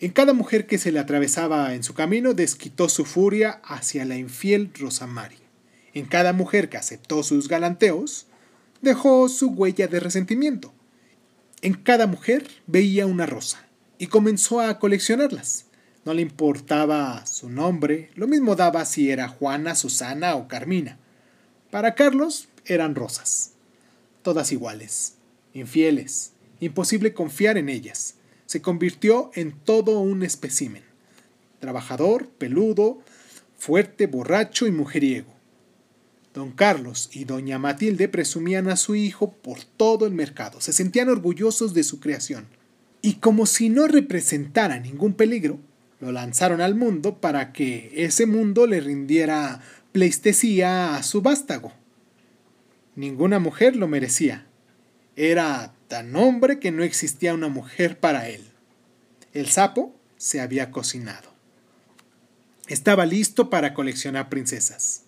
En 0.00 0.12
cada 0.12 0.32
mujer 0.32 0.66
que 0.66 0.78
se 0.78 0.92
le 0.92 0.98
atravesaba 0.98 1.74
en 1.74 1.82
su 1.82 1.92
camino 1.92 2.32
desquitó 2.32 2.88
su 2.88 3.04
furia 3.04 3.60
hacia 3.64 4.06
la 4.06 4.16
infiel 4.16 4.70
Rosamari. 4.78 5.36
En 5.92 6.06
cada 6.06 6.32
mujer 6.32 6.70
que 6.70 6.78
aceptó 6.78 7.22
sus 7.22 7.48
galanteos, 7.48 8.26
dejó 8.80 9.28
su 9.28 9.48
huella 9.48 9.88
de 9.88 10.00
resentimiento. 10.00 10.72
En 11.62 11.74
cada 11.74 12.06
mujer 12.06 12.48
veía 12.66 13.06
una 13.06 13.26
rosa 13.26 13.66
y 13.98 14.06
comenzó 14.06 14.60
a 14.60 14.78
coleccionarlas. 14.78 15.66
No 16.04 16.14
le 16.14 16.22
importaba 16.22 17.26
su 17.26 17.50
nombre, 17.50 18.10
lo 18.14 18.26
mismo 18.26 18.56
daba 18.56 18.84
si 18.84 19.10
era 19.10 19.28
Juana, 19.28 19.74
Susana 19.74 20.34
o 20.36 20.48
Carmina. 20.48 20.98
Para 21.70 21.94
Carlos 21.94 22.48
eran 22.64 22.94
rosas, 22.94 23.52
todas 24.22 24.50
iguales, 24.52 25.16
infieles, 25.52 26.32
imposible 26.60 27.12
confiar 27.12 27.58
en 27.58 27.68
ellas 27.68 28.14
se 28.50 28.60
convirtió 28.60 29.30
en 29.34 29.52
todo 29.52 30.00
un 30.00 30.24
espécimen. 30.24 30.82
Trabajador, 31.60 32.26
peludo, 32.30 32.98
fuerte, 33.56 34.08
borracho 34.08 34.66
y 34.66 34.72
mujeriego. 34.72 35.32
Don 36.32 36.52
Carlos 36.52 37.10
y 37.12 37.24
doña 37.24 37.58
Matilde 37.58 38.08
presumían 38.08 38.68
a 38.68 38.76
su 38.76 38.94
hijo 38.94 39.32
por 39.32 39.64
todo 39.64 40.06
el 40.06 40.12
mercado, 40.12 40.60
se 40.60 40.72
sentían 40.72 41.08
orgullosos 41.08 41.74
de 41.74 41.82
su 41.82 41.98
creación. 41.98 42.46
Y 43.02 43.14
como 43.14 43.46
si 43.46 43.68
no 43.68 43.88
representara 43.88 44.78
ningún 44.78 45.14
peligro, 45.14 45.58
lo 46.00 46.12
lanzaron 46.12 46.60
al 46.60 46.74
mundo 46.74 47.20
para 47.20 47.52
que 47.52 47.92
ese 47.96 48.26
mundo 48.26 48.66
le 48.66 48.80
rindiera 48.80 49.60
pleistesía 49.92 50.94
a 50.94 51.02
su 51.02 51.20
vástago. 51.20 51.72
Ninguna 52.94 53.38
mujer 53.38 53.76
lo 53.76 53.88
merecía. 53.88 54.46
Era 55.16 55.74
tan 55.88 56.14
hombre 56.14 56.60
que 56.60 56.70
no 56.70 56.84
existía 56.84 57.34
una 57.34 57.48
mujer 57.48 57.98
para 57.98 58.28
él. 58.28 58.44
El 59.32 59.48
sapo 59.48 59.94
se 60.16 60.40
había 60.40 60.70
cocinado. 60.70 61.30
Estaba 62.68 63.04
listo 63.04 63.50
para 63.50 63.74
coleccionar 63.74 64.28
princesas. 64.28 65.02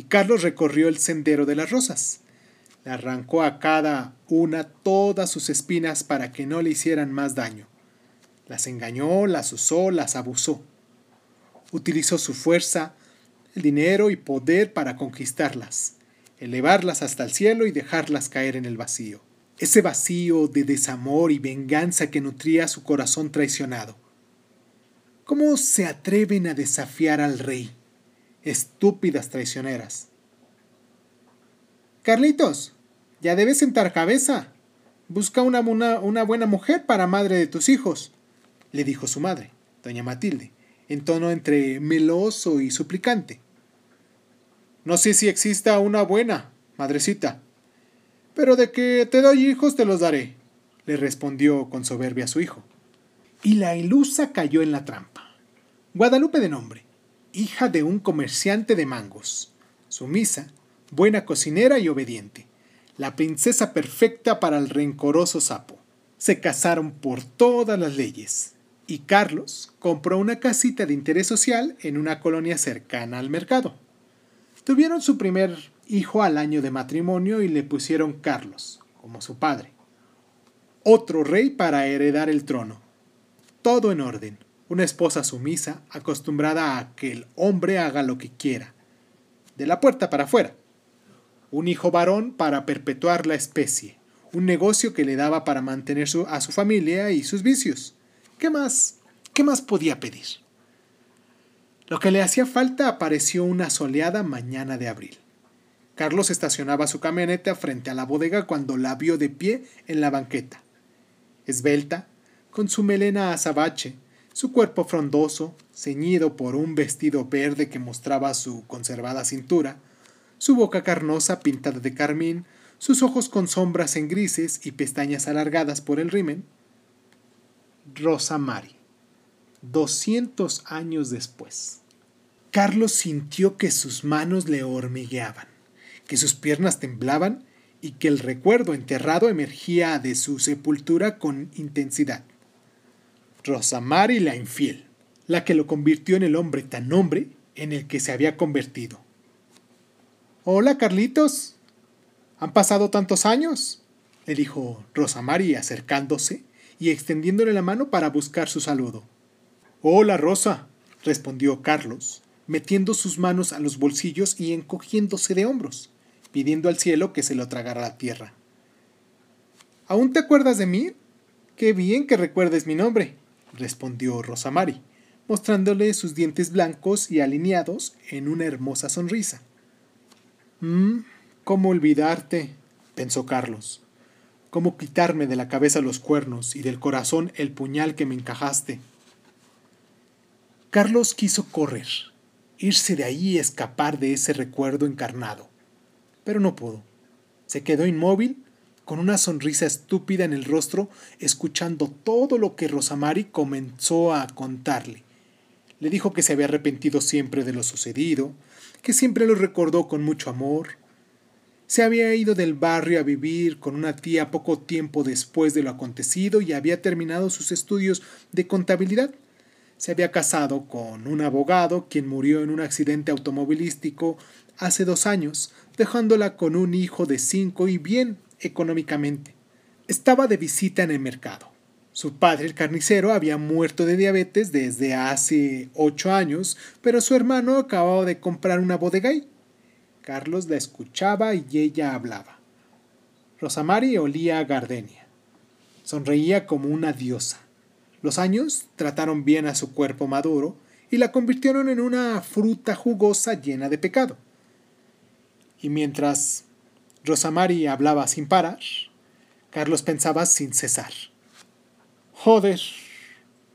Y 0.00 0.04
Carlos 0.04 0.40
recorrió 0.40 0.88
el 0.88 0.96
sendero 0.96 1.44
de 1.44 1.54
las 1.54 1.68
rosas. 1.68 2.20
Le 2.86 2.90
arrancó 2.90 3.42
a 3.42 3.58
cada 3.58 4.16
una 4.28 4.64
todas 4.64 5.28
sus 5.28 5.50
espinas 5.50 6.04
para 6.04 6.32
que 6.32 6.46
no 6.46 6.62
le 6.62 6.70
hicieran 6.70 7.12
más 7.12 7.34
daño. 7.34 7.66
Las 8.48 8.66
engañó, 8.66 9.26
las 9.26 9.52
usó, 9.52 9.90
las 9.90 10.16
abusó. 10.16 10.64
Utilizó 11.70 12.16
su 12.16 12.32
fuerza, 12.32 12.94
el 13.54 13.60
dinero 13.60 14.10
y 14.10 14.16
poder 14.16 14.72
para 14.72 14.96
conquistarlas, 14.96 15.96
elevarlas 16.38 17.02
hasta 17.02 17.22
el 17.22 17.32
cielo 17.32 17.66
y 17.66 17.70
dejarlas 17.70 18.30
caer 18.30 18.56
en 18.56 18.64
el 18.64 18.78
vacío 18.78 19.20
ese 19.58 19.82
vacío 19.82 20.48
de 20.48 20.64
desamor 20.64 21.30
y 21.30 21.38
venganza 21.38 22.10
que 22.10 22.22
nutría 22.22 22.68
su 22.68 22.82
corazón 22.84 23.30
traicionado. 23.30 23.98
¿Cómo 25.24 25.58
se 25.58 25.84
atreven 25.84 26.46
a 26.46 26.54
desafiar 26.54 27.20
al 27.20 27.38
rey? 27.38 27.76
Estúpidas 28.42 29.28
traicioneras. 29.28 30.08
Carlitos, 32.02 32.74
ya 33.20 33.36
debes 33.36 33.58
sentar 33.58 33.92
cabeza. 33.92 34.48
Busca 35.08 35.42
una, 35.42 35.60
una, 35.60 36.22
buena 36.22 36.46
mujer 36.46 36.86
para 36.86 37.06
madre 37.06 37.36
de 37.36 37.46
tus 37.46 37.68
hijos, 37.68 38.12
le 38.72 38.84
dijo 38.84 39.06
su 39.06 39.20
madre, 39.20 39.50
doña 39.82 40.02
Matilde, 40.02 40.52
en 40.88 41.04
tono 41.04 41.30
entre 41.30 41.80
meloso 41.80 42.60
y 42.60 42.70
suplicante. 42.70 43.40
No 44.84 44.96
sé 44.96 45.12
si 45.12 45.28
exista 45.28 45.78
una 45.78 46.02
buena, 46.02 46.50
madrecita, 46.78 47.42
pero 48.34 48.56
de 48.56 48.70
que 48.70 49.06
te 49.10 49.20
doy 49.20 49.46
hijos 49.46 49.76
te 49.76 49.84
los 49.84 50.00
daré, 50.00 50.36
le 50.86 50.96
respondió 50.96 51.68
con 51.68 51.84
soberbia 51.84 52.26
su 52.26 52.40
hijo. 52.40 52.64
Y 53.42 53.54
la 53.54 53.76
ilusa 53.76 54.32
cayó 54.32 54.62
en 54.62 54.72
la 54.72 54.84
trampa. 54.84 55.36
Guadalupe 55.92 56.40
de 56.40 56.48
nombre, 56.48 56.84
hija 57.32 57.68
de 57.68 57.82
un 57.82 57.98
comerciante 57.98 58.74
de 58.74 58.86
mangos, 58.86 59.52
sumisa, 59.88 60.48
buena 60.90 61.24
cocinera 61.24 61.78
y 61.78 61.88
obediente, 61.88 62.46
la 62.96 63.16
princesa 63.16 63.72
perfecta 63.72 64.40
para 64.40 64.58
el 64.58 64.68
rencoroso 64.68 65.40
sapo. 65.40 65.78
Se 66.18 66.40
casaron 66.40 66.92
por 66.92 67.22
todas 67.22 67.78
las 67.78 67.96
leyes, 67.96 68.54
y 68.86 69.00
Carlos 69.00 69.72
compró 69.78 70.18
una 70.18 70.40
casita 70.40 70.84
de 70.84 70.92
interés 70.92 71.26
social 71.26 71.76
en 71.80 71.96
una 71.96 72.20
colonia 72.20 72.58
cercana 72.58 73.18
al 73.18 73.30
mercado. 73.30 73.74
Tuvieron 74.64 75.00
su 75.00 75.16
primer 75.16 75.56
hijo 75.86 76.22
al 76.22 76.36
año 76.36 76.60
de 76.60 76.70
matrimonio 76.70 77.40
y 77.40 77.48
le 77.48 77.62
pusieron 77.62 78.12
Carlos, 78.12 78.80
como 79.00 79.20
su 79.20 79.38
padre. 79.38 79.72
Otro 80.82 81.24
rey 81.24 81.50
para 81.50 81.86
heredar 81.86 82.28
el 82.28 82.44
trono. 82.44 82.80
Todo 83.62 83.92
en 83.92 84.00
orden. 84.00 84.38
Una 84.70 84.84
esposa 84.84 85.24
sumisa, 85.24 85.82
acostumbrada 85.90 86.78
a 86.78 86.94
que 86.94 87.10
el 87.10 87.26
hombre 87.34 87.80
haga 87.80 88.04
lo 88.04 88.18
que 88.18 88.30
quiera. 88.30 88.72
De 89.56 89.66
la 89.66 89.80
puerta 89.80 90.10
para 90.10 90.24
afuera. 90.24 90.54
Un 91.50 91.66
hijo 91.66 91.90
varón 91.90 92.32
para 92.32 92.66
perpetuar 92.66 93.26
la 93.26 93.34
especie. 93.34 93.96
Un 94.32 94.46
negocio 94.46 94.94
que 94.94 95.04
le 95.04 95.16
daba 95.16 95.42
para 95.42 95.60
mantener 95.60 96.06
a 96.28 96.40
su 96.40 96.52
familia 96.52 97.10
y 97.10 97.24
sus 97.24 97.42
vicios. 97.42 97.96
¿Qué 98.38 98.48
más? 98.48 98.98
¿Qué 99.34 99.42
más 99.42 99.60
podía 99.60 99.98
pedir? 99.98 100.24
Lo 101.88 101.98
que 101.98 102.12
le 102.12 102.22
hacía 102.22 102.46
falta 102.46 102.86
apareció 102.86 103.42
una 103.42 103.70
soleada 103.70 104.22
mañana 104.22 104.78
de 104.78 104.86
abril. 104.86 105.18
Carlos 105.96 106.30
estacionaba 106.30 106.86
su 106.86 107.00
camioneta 107.00 107.56
frente 107.56 107.90
a 107.90 107.94
la 107.94 108.04
bodega 108.04 108.46
cuando 108.46 108.76
la 108.76 108.94
vio 108.94 109.18
de 109.18 109.30
pie 109.30 109.64
en 109.88 110.00
la 110.00 110.10
banqueta. 110.10 110.62
Esbelta, 111.44 112.06
con 112.52 112.68
su 112.68 112.84
melena 112.84 113.32
azabache, 113.32 113.96
su 114.32 114.52
cuerpo 114.52 114.84
frondoso, 114.84 115.54
ceñido 115.74 116.36
por 116.36 116.56
un 116.56 116.74
vestido 116.74 117.26
verde 117.26 117.68
que 117.68 117.78
mostraba 117.78 118.32
su 118.34 118.66
conservada 118.66 119.24
cintura, 119.24 119.78
su 120.38 120.54
boca 120.54 120.82
carnosa 120.82 121.40
pintada 121.40 121.80
de 121.80 121.94
carmín, 121.94 122.46
sus 122.78 123.02
ojos 123.02 123.28
con 123.28 123.48
sombras 123.48 123.96
en 123.96 124.08
grises 124.08 124.60
y 124.64 124.72
pestañas 124.72 125.28
alargadas 125.28 125.80
por 125.80 126.00
el 126.00 126.10
rimen. 126.10 126.44
Rosa 127.94 128.38
Mari. 128.38 128.76
200 129.62 130.62
años 130.66 131.10
después. 131.10 131.80
Carlos 132.50 132.92
sintió 132.92 133.56
que 133.56 133.70
sus 133.70 134.04
manos 134.04 134.48
le 134.48 134.62
hormigueaban, 134.62 135.46
que 136.06 136.16
sus 136.16 136.34
piernas 136.34 136.80
temblaban 136.80 137.44
y 137.82 137.92
que 137.92 138.08
el 138.08 138.18
recuerdo 138.18 138.74
enterrado 138.74 139.28
emergía 139.28 139.98
de 139.98 140.14
su 140.14 140.38
sepultura 140.38 141.18
con 141.18 141.50
intensidad. 141.54 142.24
Rosamari 143.44 144.20
la 144.20 144.36
infiel, 144.36 144.84
la 145.26 145.44
que 145.44 145.54
lo 145.54 145.66
convirtió 145.66 146.16
en 146.16 146.22
el 146.22 146.36
hombre 146.36 146.62
tan 146.62 146.92
hombre 146.92 147.28
en 147.54 147.72
el 147.72 147.86
que 147.86 148.00
se 148.00 148.12
había 148.12 148.36
convertido. 148.36 149.00
Hola, 150.44 150.78
Carlitos. 150.78 151.56
¿Han 152.38 152.52
pasado 152.52 152.90
tantos 152.90 153.26
años? 153.26 153.82
le 154.26 154.34
dijo 154.34 154.84
Rosamari 154.94 155.54
acercándose 155.54 156.44
y 156.78 156.90
extendiéndole 156.90 157.52
la 157.52 157.62
mano 157.62 157.90
para 157.90 158.10
buscar 158.10 158.48
su 158.48 158.60
saludo. 158.60 159.02
Hola, 159.82 160.16
Rosa, 160.16 160.68
respondió 161.04 161.62
Carlos, 161.62 162.22
metiendo 162.46 162.94
sus 162.94 163.18
manos 163.18 163.52
a 163.52 163.60
los 163.60 163.78
bolsillos 163.78 164.38
y 164.38 164.52
encogiéndose 164.52 165.34
de 165.34 165.46
hombros 165.46 165.90
pidiendo 166.32 166.68
al 166.68 166.78
cielo 166.78 167.12
que 167.12 167.22
se 167.22 167.34
lo 167.34 167.48
tragara 167.48 167.80
la 167.80 167.98
tierra. 167.98 168.32
¿Aún 169.86 170.12
te 170.12 170.20
acuerdas 170.20 170.58
de 170.58 170.66
mí? 170.66 170.92
Qué 171.56 171.72
bien 171.72 172.06
que 172.06 172.16
recuerdes 172.16 172.66
mi 172.66 172.74
nombre, 172.74 173.16
respondió 173.52 174.22
Rosamari, 174.22 174.80
mostrándole 175.28 175.92
sus 175.94 176.14
dientes 176.14 176.52
blancos 176.52 177.10
y 177.10 177.20
alineados 177.20 177.94
en 178.10 178.28
una 178.28 178.44
hermosa 178.44 178.88
sonrisa. 178.88 179.42
Mmm, 180.60 181.00
¿cómo 181.44 181.70
olvidarte? 181.70 182.54
pensó 182.94 183.26
Carlos. 183.26 183.82
¿Cómo 184.50 184.76
quitarme 184.76 185.26
de 185.26 185.36
la 185.36 185.48
cabeza 185.48 185.80
los 185.80 186.00
cuernos 186.00 186.56
y 186.56 186.62
del 186.62 186.80
corazón 186.80 187.32
el 187.36 187.52
puñal 187.52 187.94
que 187.94 188.06
me 188.06 188.14
encajaste? 188.14 188.80
Carlos 190.70 191.14
quiso 191.14 191.44
correr, 191.46 191.86
irse 192.58 192.96
de 192.96 193.04
ahí 193.04 193.30
y 193.30 193.38
escapar 193.38 193.98
de 193.98 194.12
ese 194.12 194.32
recuerdo 194.32 194.86
encarnado 194.86 195.50
pero 196.24 196.40
no 196.40 196.54
pudo. 196.54 196.82
Se 197.46 197.62
quedó 197.62 197.86
inmóvil, 197.86 198.44
con 198.90 198.98
una 198.98 199.18
sonrisa 199.18 199.66
estúpida 199.66 200.24
en 200.24 200.32
el 200.32 200.44
rostro, 200.44 200.90
escuchando 201.20 201.94
todo 202.02 202.38
lo 202.38 202.56
que 202.56 202.66
Rosamari 202.66 203.22
comenzó 203.22 204.12
a 204.12 204.26
contarle. 204.26 205.04
Le 205.78 205.90
dijo 205.90 206.12
que 206.12 206.22
se 206.22 206.32
había 206.32 206.46
arrepentido 206.46 207.00
siempre 207.00 207.44
de 207.44 207.52
lo 207.52 207.62
sucedido, 207.62 208.32
que 208.82 208.92
siempre 208.92 209.28
lo 209.28 209.36
recordó 209.36 209.86
con 209.86 210.02
mucho 210.02 210.28
amor. 210.28 210.70
Se 211.68 211.84
había 211.84 212.12
ido 212.16 212.34
del 212.34 212.54
barrio 212.54 212.98
a 212.98 213.04
vivir 213.04 213.60
con 213.60 213.76
una 213.76 213.94
tía 213.94 214.32
poco 214.32 214.58
tiempo 214.58 215.04
después 215.04 215.54
de 215.54 215.62
lo 215.62 215.70
acontecido 215.70 216.40
y 216.40 216.52
había 216.52 216.82
terminado 216.82 217.30
sus 217.30 217.52
estudios 217.52 218.02
de 218.32 218.48
contabilidad. 218.48 219.14
Se 219.76 219.92
había 219.92 220.10
casado 220.10 220.66
con 220.66 221.06
un 221.06 221.20
abogado 221.20 221.86
quien 221.88 222.08
murió 222.08 222.42
en 222.42 222.50
un 222.50 222.58
accidente 222.58 223.12
automovilístico 223.12 224.18
hace 224.58 224.84
dos 224.84 225.06
años, 225.06 225.52
dejándola 225.76 226.36
con 226.36 226.56
un 226.56 226.74
hijo 226.74 227.06
de 227.06 227.20
cinco 227.20 227.68
y 227.68 227.78
bien 227.78 228.18
económicamente. 228.40 229.34
Estaba 229.88 230.26
de 230.26 230.36
visita 230.36 230.82
en 230.82 230.90
el 230.90 231.00
mercado. 231.00 231.50
Su 231.92 232.14
padre, 232.14 232.46
el 232.46 232.54
carnicero, 232.54 233.12
había 233.12 233.36
muerto 233.36 233.84
de 233.84 233.96
diabetes 233.96 234.52
desde 234.52 234.94
hace 234.94 235.68
ocho 235.74 236.12
años, 236.12 236.56
pero 236.82 237.00
su 237.00 237.14
hermano 237.14 237.56
acababa 237.56 238.04
de 238.04 238.20
comprar 238.20 238.60
una 238.60 238.76
bodega 238.76 239.10
Carlos 240.02 240.48
la 240.48 240.56
escuchaba 240.56 241.34
y 241.34 241.46
ella 241.52 241.94
hablaba. 241.94 242.38
Rosamari 243.40 243.96
olía 243.96 244.38
a 244.38 244.44
gardenia. 244.44 245.06
Sonreía 245.82 246.46
como 246.46 246.68
una 246.68 246.92
diosa. 246.92 247.38
Los 248.02 248.18
años 248.18 248.66
trataron 248.76 249.24
bien 249.24 249.46
a 249.46 249.54
su 249.54 249.72
cuerpo 249.74 250.06
maduro 250.06 250.56
y 250.90 250.96
la 250.96 251.12
convirtieron 251.12 251.68
en 251.68 251.80
una 251.80 252.20
fruta 252.22 252.74
jugosa 252.74 253.34
llena 253.34 253.68
de 253.68 253.78
pecado. 253.78 254.16
Y 255.60 255.68
mientras 255.68 256.44
Rosamari 257.04 257.66
hablaba 257.66 258.06
sin 258.06 258.26
parar, 258.26 258.60
Carlos 259.50 259.82
pensaba 259.82 260.26
sin 260.26 260.52
cesar. 260.52 260.92
Joder, 262.12 262.60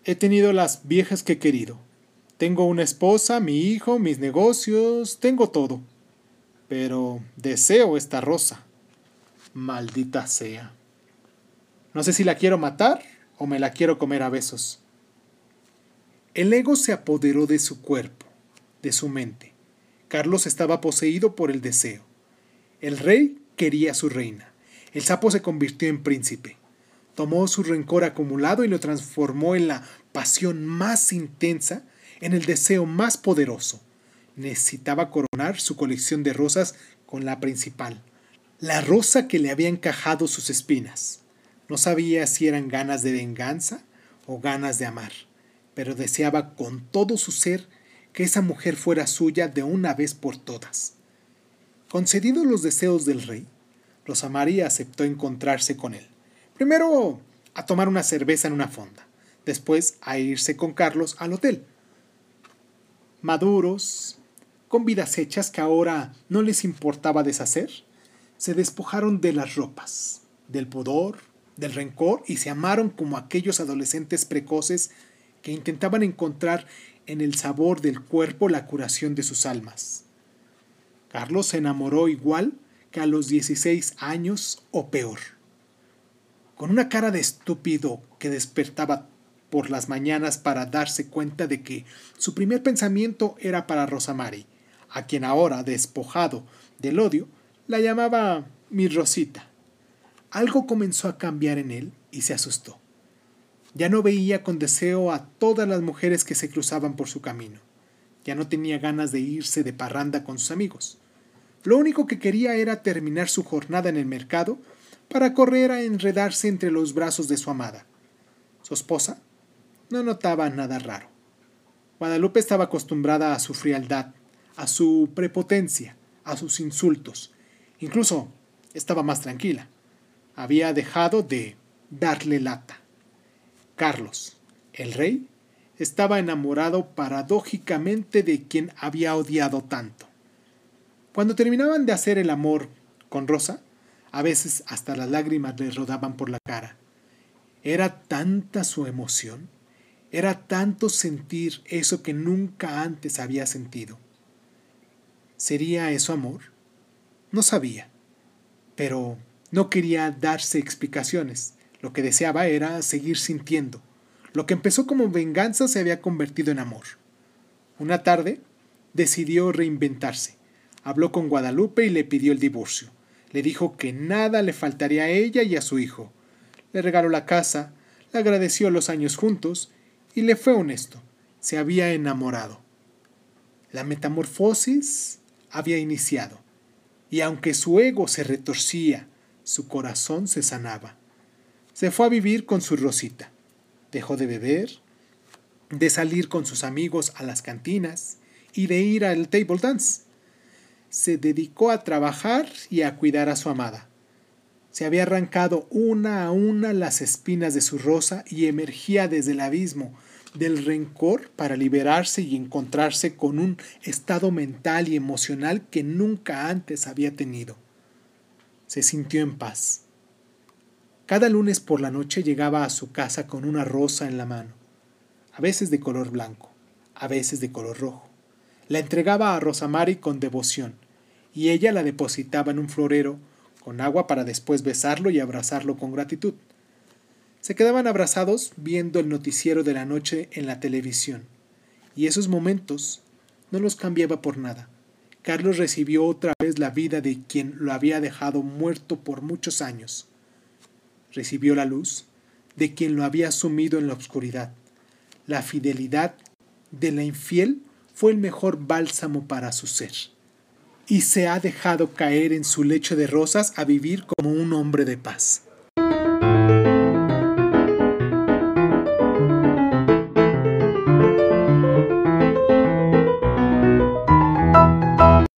he 0.03 0.15
tenido 0.15 0.53
las 0.53 0.87
viejas 0.87 1.23
que 1.23 1.33
he 1.33 1.39
querido. 1.39 1.79
Tengo 2.37 2.65
una 2.65 2.83
esposa, 2.83 3.39
mi 3.39 3.59
hijo, 3.59 3.99
mis 3.99 4.19
negocios, 4.19 5.19
tengo 5.19 5.49
todo. 5.49 5.81
Pero 6.67 7.21
deseo 7.35 7.95
esta 7.97 8.21
rosa. 8.21 8.63
Maldita 9.53 10.27
sea. 10.27 10.73
No 11.93 12.03
sé 12.03 12.11
si 12.11 12.23
la 12.23 12.35
quiero 12.35 12.57
matar 12.57 13.01
o 13.37 13.47
me 13.47 13.59
la 13.59 13.71
quiero 13.71 13.97
comer 13.97 14.23
a 14.23 14.29
besos. 14.29 14.81
El 16.33 16.51
ego 16.51 16.75
se 16.75 16.91
apoderó 16.91 17.45
de 17.47 17.59
su 17.59 17.81
cuerpo, 17.81 18.25
de 18.81 18.91
su 18.91 19.07
mente. 19.07 19.53
Carlos 20.07 20.45
estaba 20.45 20.81
poseído 20.81 21.35
por 21.35 21.51
el 21.51 21.61
deseo. 21.61 22.04
El 22.81 22.97
rey 22.97 23.41
quería 23.55 23.91
a 23.91 23.95
su 23.95 24.09
reina. 24.09 24.51
El 24.93 25.01
sapo 25.01 25.31
se 25.31 25.41
convirtió 25.41 25.87
en 25.87 26.03
príncipe. 26.03 26.57
Tomó 27.15 27.47
su 27.47 27.63
rencor 27.63 28.03
acumulado 28.03 28.63
y 28.63 28.67
lo 28.67 28.79
transformó 28.79 29.55
en 29.55 29.67
la 29.67 29.83
pasión 30.11 30.65
más 30.65 31.13
intensa, 31.13 31.83
en 32.19 32.33
el 32.33 32.45
deseo 32.45 32.85
más 32.85 33.17
poderoso. 33.17 33.81
Necesitaba 34.35 35.09
coronar 35.09 35.59
su 35.59 35.77
colección 35.77 36.23
de 36.23 36.33
rosas 36.33 36.75
con 37.05 37.23
la 37.23 37.39
principal, 37.39 38.01
la 38.59 38.81
rosa 38.81 39.27
que 39.27 39.39
le 39.39 39.51
había 39.51 39.69
encajado 39.69 40.27
sus 40.27 40.49
espinas. 40.49 41.21
No 41.69 41.77
sabía 41.77 42.27
si 42.27 42.47
eran 42.47 42.67
ganas 42.67 43.01
de 43.01 43.13
venganza 43.13 43.83
o 44.27 44.39
ganas 44.39 44.79
de 44.79 44.85
amar, 44.85 45.13
pero 45.73 45.95
deseaba 45.95 46.55
con 46.55 46.81
todo 46.81 47.17
su 47.17 47.31
ser 47.31 47.67
que 48.11 48.23
esa 48.23 48.41
mujer 48.41 48.75
fuera 48.75 49.07
suya 49.07 49.47
de 49.47 49.63
una 49.63 49.93
vez 49.93 50.13
por 50.13 50.37
todas. 50.37 50.95
Concedidos 51.95 52.45
los 52.45 52.61
deseos 52.61 53.05
del 53.05 53.21
rey, 53.21 53.47
Rosa 54.05 54.27
María 54.27 54.67
aceptó 54.67 55.05
encontrarse 55.05 55.77
con 55.77 55.93
él. 55.93 56.05
Primero 56.53 57.21
a 57.53 57.65
tomar 57.65 57.87
una 57.87 58.03
cerveza 58.03 58.49
en 58.49 58.53
una 58.53 58.67
fonda, 58.67 59.07
después 59.45 59.95
a 60.01 60.17
irse 60.17 60.57
con 60.57 60.73
Carlos 60.73 61.15
al 61.19 61.31
hotel. 61.31 61.63
Maduros, 63.21 64.17
con 64.67 64.83
vidas 64.83 65.17
hechas 65.17 65.49
que 65.49 65.61
ahora 65.61 66.11
no 66.27 66.41
les 66.41 66.65
importaba 66.65 67.23
deshacer, 67.23 67.71
se 68.37 68.53
despojaron 68.53 69.21
de 69.21 69.31
las 69.31 69.55
ropas, 69.55 70.23
del 70.49 70.67
pudor, 70.67 71.19
del 71.55 71.71
rencor 71.71 72.23
y 72.27 72.35
se 72.35 72.49
amaron 72.49 72.89
como 72.89 73.15
aquellos 73.15 73.61
adolescentes 73.61 74.25
precoces 74.25 74.91
que 75.41 75.53
intentaban 75.53 76.03
encontrar 76.03 76.67
en 77.05 77.21
el 77.21 77.35
sabor 77.35 77.79
del 77.79 78.01
cuerpo 78.01 78.49
la 78.49 78.67
curación 78.67 79.15
de 79.15 79.23
sus 79.23 79.45
almas. 79.45 80.04
Carlos 81.15 81.47
se 81.47 81.59
enamoró 81.59 82.09
igual 82.09 82.55
que 82.91 82.99
a 82.99 83.05
los 83.05 83.29
16 83.29 83.93
años 83.99 84.65
o 84.71 84.91
peor. 84.91 85.19
Con 86.57 86.71
una 86.71 86.89
cara 86.89 87.09
de 87.09 87.21
estúpido 87.21 88.01
que 88.19 88.29
despertaba 88.29 89.07
por 89.49 89.69
las 89.69 89.87
mañanas 89.87 90.37
para 90.37 90.65
darse 90.65 91.07
cuenta 91.07 91.47
de 91.47 91.63
que 91.63 91.85
su 92.17 92.33
primer 92.33 92.63
pensamiento 92.63 93.37
era 93.39 93.65
para 93.65 93.85
Rosamari, 93.85 94.45
a 94.89 95.05
quien 95.05 95.23
ahora, 95.23 95.63
despojado 95.63 96.43
del 96.79 96.99
odio, 96.99 97.29
la 97.67 97.79
llamaba 97.79 98.47
mi 98.69 98.89
Rosita. 98.89 99.47
Algo 100.31 100.67
comenzó 100.67 101.07
a 101.07 101.17
cambiar 101.17 101.59
en 101.59 101.71
él 101.71 101.93
y 102.11 102.23
se 102.23 102.33
asustó. 102.33 102.77
Ya 103.73 103.87
no 103.87 104.03
veía 104.03 104.43
con 104.43 104.59
deseo 104.59 105.13
a 105.13 105.29
todas 105.29 105.65
las 105.65 105.81
mujeres 105.81 106.25
que 106.25 106.35
se 106.35 106.49
cruzaban 106.49 106.97
por 106.97 107.07
su 107.07 107.21
camino. 107.21 107.61
Ya 108.25 108.35
no 108.35 108.49
tenía 108.49 108.79
ganas 108.79 109.13
de 109.13 109.21
irse 109.21 109.63
de 109.63 109.71
parranda 109.71 110.25
con 110.25 110.39
sus 110.39 110.51
amigos. 110.51 110.99
Lo 111.65 111.77
único 111.77 112.05
que 112.05 112.19
quería 112.19 112.55
era 112.55 112.83
terminar 112.83 113.27
su 113.27 113.43
jornada 113.43 113.89
en 113.89 113.97
el 113.97 114.05
mercado 114.05 114.59
para 115.09 115.33
correr 115.33 115.71
a 115.71 115.81
enredarse 115.81 116.47
entre 116.47 116.69
los 116.69 116.93
brazos 116.93 117.27
de 117.27 117.37
su 117.37 117.49
amada. 117.49 117.87
Su 118.61 118.75
esposa 118.75 119.19
no 119.89 120.03
notaba 120.03 120.47
nada 120.51 120.77
raro. 120.77 121.07
Guadalupe 121.97 122.39
estaba 122.39 122.65
acostumbrada 122.65 123.33
a 123.33 123.39
su 123.39 123.55
frialdad, 123.55 124.13
a 124.55 124.67
su 124.67 125.09
prepotencia, 125.15 125.95
a 126.23 126.37
sus 126.37 126.59
insultos. 126.59 127.33
Incluso 127.79 128.27
estaba 128.75 129.01
más 129.01 129.21
tranquila. 129.21 129.67
Había 130.35 130.71
dejado 130.71 131.23
de 131.23 131.55
darle 131.89 132.39
lata. 132.39 132.79
Carlos, 133.75 134.37
el 134.73 134.93
rey, 134.93 135.27
estaba 135.79 136.19
enamorado 136.19 136.89
paradójicamente 136.89 138.21
de 138.21 138.43
quien 138.43 138.71
había 138.77 139.15
odiado 139.15 139.63
tanto. 139.63 140.04
Cuando 141.15 141.33
terminaban 141.33 141.85
de 141.85 141.93
hacer 141.93 142.17
el 142.17 142.29
amor 142.29 142.67
con 143.07 143.29
Rosa, 143.29 143.61
a 144.11 144.21
veces 144.21 144.65
hasta 144.67 144.97
las 144.97 145.09
lágrimas 145.09 145.57
le 145.57 145.71
rodaban 145.71 146.17
por 146.17 146.29
la 146.29 146.39
cara. 146.45 146.75
Era 147.63 148.01
tanta 148.01 148.65
su 148.65 148.85
emoción, 148.85 149.47
era 150.11 150.45
tanto 150.45 150.89
sentir 150.89 151.61
eso 151.67 152.03
que 152.03 152.11
nunca 152.11 152.81
antes 152.81 153.19
había 153.19 153.45
sentido. 153.47 153.97
¿Sería 155.37 155.89
eso 155.91 156.11
amor? 156.11 156.51
No 157.31 157.43
sabía, 157.43 157.87
pero 158.75 159.17
no 159.51 159.69
quería 159.69 160.11
darse 160.11 160.59
explicaciones. 160.59 161.53
Lo 161.79 161.93
que 161.93 162.01
deseaba 162.01 162.47
era 162.47 162.81
seguir 162.81 163.17
sintiendo. 163.17 163.81
Lo 164.33 164.45
que 164.45 164.53
empezó 164.53 164.85
como 164.85 165.07
venganza 165.07 165.69
se 165.69 165.79
había 165.79 166.01
convertido 166.01 166.51
en 166.51 166.59
amor. 166.59 166.83
Una 167.79 168.03
tarde, 168.03 168.41
decidió 168.91 169.53
reinventarse. 169.53 170.43
Habló 170.85 171.11
con 171.11 171.29
Guadalupe 171.29 171.83
y 171.87 171.89
le 171.89 172.03
pidió 172.03 172.31
el 172.31 172.39
divorcio. 172.39 172.89
Le 173.31 173.41
dijo 173.41 173.75
que 173.75 173.91
nada 173.91 174.43
le 174.43 174.53
faltaría 174.53 175.05
a 175.05 175.09
ella 175.09 175.41
y 175.41 175.55
a 175.55 175.61
su 175.61 175.79
hijo. 175.79 176.13
Le 176.73 176.83
regaló 176.83 177.09
la 177.09 177.25
casa, 177.25 177.73
le 178.13 178.19
agradeció 178.19 178.69
los 178.69 178.89
años 178.89 179.17
juntos 179.17 179.71
y 180.13 180.21
le 180.21 180.35
fue 180.35 180.53
honesto. 180.53 181.01
Se 181.39 181.57
había 181.57 181.91
enamorado. 181.91 182.61
La 183.71 183.83
metamorfosis 183.83 185.21
había 185.49 185.79
iniciado, 185.79 186.39
y 187.09 187.21
aunque 187.21 187.55
su 187.55 187.79
ego 187.79 188.07
se 188.07 188.23
retorcía, 188.23 189.07
su 189.43 189.67
corazón 189.67 190.27
se 190.27 190.43
sanaba. 190.43 190.97
Se 191.73 191.89
fue 191.89 192.05
a 192.05 192.09
vivir 192.09 192.45
con 192.45 192.61
su 192.61 192.77
Rosita. 192.77 193.31
Dejó 193.91 194.17
de 194.17 194.27
beber, 194.27 194.69
de 195.71 195.89
salir 195.89 196.29
con 196.29 196.45
sus 196.45 196.63
amigos 196.63 197.11
a 197.15 197.23
las 197.23 197.41
cantinas 197.41 198.19
y 198.53 198.67
de 198.67 198.81
ir 198.81 199.03
al 199.03 199.29
table 199.29 199.57
dance. 199.59 200.04
Se 200.95 201.17
dedicó 201.17 201.71
a 201.71 201.83
trabajar 201.83 202.47
y 202.69 202.83
a 202.83 202.95
cuidar 202.95 203.27
a 203.27 203.35
su 203.35 203.49
amada. 203.49 203.89
Se 204.71 204.85
había 204.85 205.01
arrancado 205.01 205.67
una 205.69 206.23
a 206.23 206.31
una 206.31 206.71
las 206.71 207.01
espinas 207.01 207.53
de 207.53 207.59
su 207.59 207.77
rosa 207.77 208.23
y 208.29 208.45
emergía 208.45 209.09
desde 209.09 209.33
el 209.33 209.41
abismo 209.41 209.93
del 210.35 210.63
rencor 210.63 211.31
para 211.31 211.57
liberarse 211.57 212.21
y 212.21 212.37
encontrarse 212.37 213.17
con 213.17 213.39
un 213.39 213.57
estado 213.83 214.31
mental 214.31 214.87
y 214.87 214.95
emocional 214.95 215.67
que 215.69 215.83
nunca 215.83 216.47
antes 216.47 216.87
había 216.87 217.13
tenido. 217.13 217.57
Se 218.65 218.81
sintió 218.81 219.21
en 219.21 219.37
paz. 219.37 219.81
Cada 221.07 221.27
lunes 221.27 221.59
por 221.59 221.81
la 221.81 221.91
noche 221.91 222.23
llegaba 222.23 222.63
a 222.63 222.69
su 222.69 222.93
casa 222.93 223.27
con 223.27 223.43
una 223.43 223.65
rosa 223.65 224.07
en 224.07 224.17
la 224.17 224.25
mano, 224.25 224.53
a 225.33 225.41
veces 225.41 225.69
de 225.71 225.81
color 225.81 226.09
blanco, 226.09 226.51
a 226.95 227.09
veces 227.09 227.41
de 227.41 227.51
color 227.51 227.79
rojo. 227.79 228.07
La 228.69 228.79
entregaba 228.79 229.35
a 229.35 229.39
Rosamari 229.41 229.97
con 229.97 230.21
devoción, 230.21 230.84
y 231.35 231.49
ella 231.49 231.73
la 231.73 231.83
depositaba 231.83 232.51
en 232.51 232.59
un 232.59 232.69
florero 232.69 233.19
con 233.61 233.81
agua 233.81 234.07
para 234.07 234.23
después 234.23 234.63
besarlo 234.63 235.09
y 235.09 235.19
abrazarlo 235.19 235.75
con 235.75 235.91
gratitud. 235.91 236.33
Se 237.41 237.55
quedaban 237.55 237.87
abrazados 237.87 238.53
viendo 238.55 238.99
el 238.99 239.09
noticiero 239.09 239.63
de 239.63 239.73
la 239.73 239.85
noche 239.85 240.29
en 240.31 240.47
la 240.47 240.59
televisión, 240.59 241.25
y 241.95 242.07
esos 242.07 242.27
momentos 242.27 243.01
no 243.51 243.59
los 243.59 243.75
cambiaba 243.75 244.21
por 244.21 244.37
nada. 244.37 244.69
Carlos 245.21 245.57
recibió 245.57 246.05
otra 246.05 246.33
vez 246.39 246.59
la 246.59 246.69
vida 246.69 247.01
de 247.01 247.19
quien 247.27 247.55
lo 247.59 247.73
había 247.73 247.99
dejado 247.99 248.41
muerto 248.41 248.97
por 248.97 249.21
muchos 249.21 249.61
años. 249.61 250.07
Recibió 251.11 251.55
la 251.55 251.65
luz 251.65 252.05
de 252.55 252.73
quien 252.73 252.95
lo 252.95 253.03
había 253.03 253.31
sumido 253.31 253.79
en 253.79 253.87
la 253.87 253.93
oscuridad. 253.93 254.53
La 255.27 255.41
fidelidad 255.41 256.15
de 256.71 256.91
la 256.91 257.03
infiel 257.03 257.61
fue 257.93 258.11
el 258.11 258.17
mejor 258.17 258.67
bálsamo 258.67 259.27
para 259.27 259.51
su 259.51 259.65
ser. 259.67 260.14
Y 260.87 261.01
se 261.01 261.27
ha 261.27 261.39
dejado 261.39 261.93
caer 261.93 262.31
en 262.33 262.43
su 262.43 262.63
lecho 262.63 262.95
de 262.95 263.07
rosas 263.07 263.53
a 263.57 263.63
vivir 263.63 264.05
como 264.05 264.31
un 264.31 264.53
hombre 264.53 264.85
de 264.85 264.97
paz. 264.97 265.41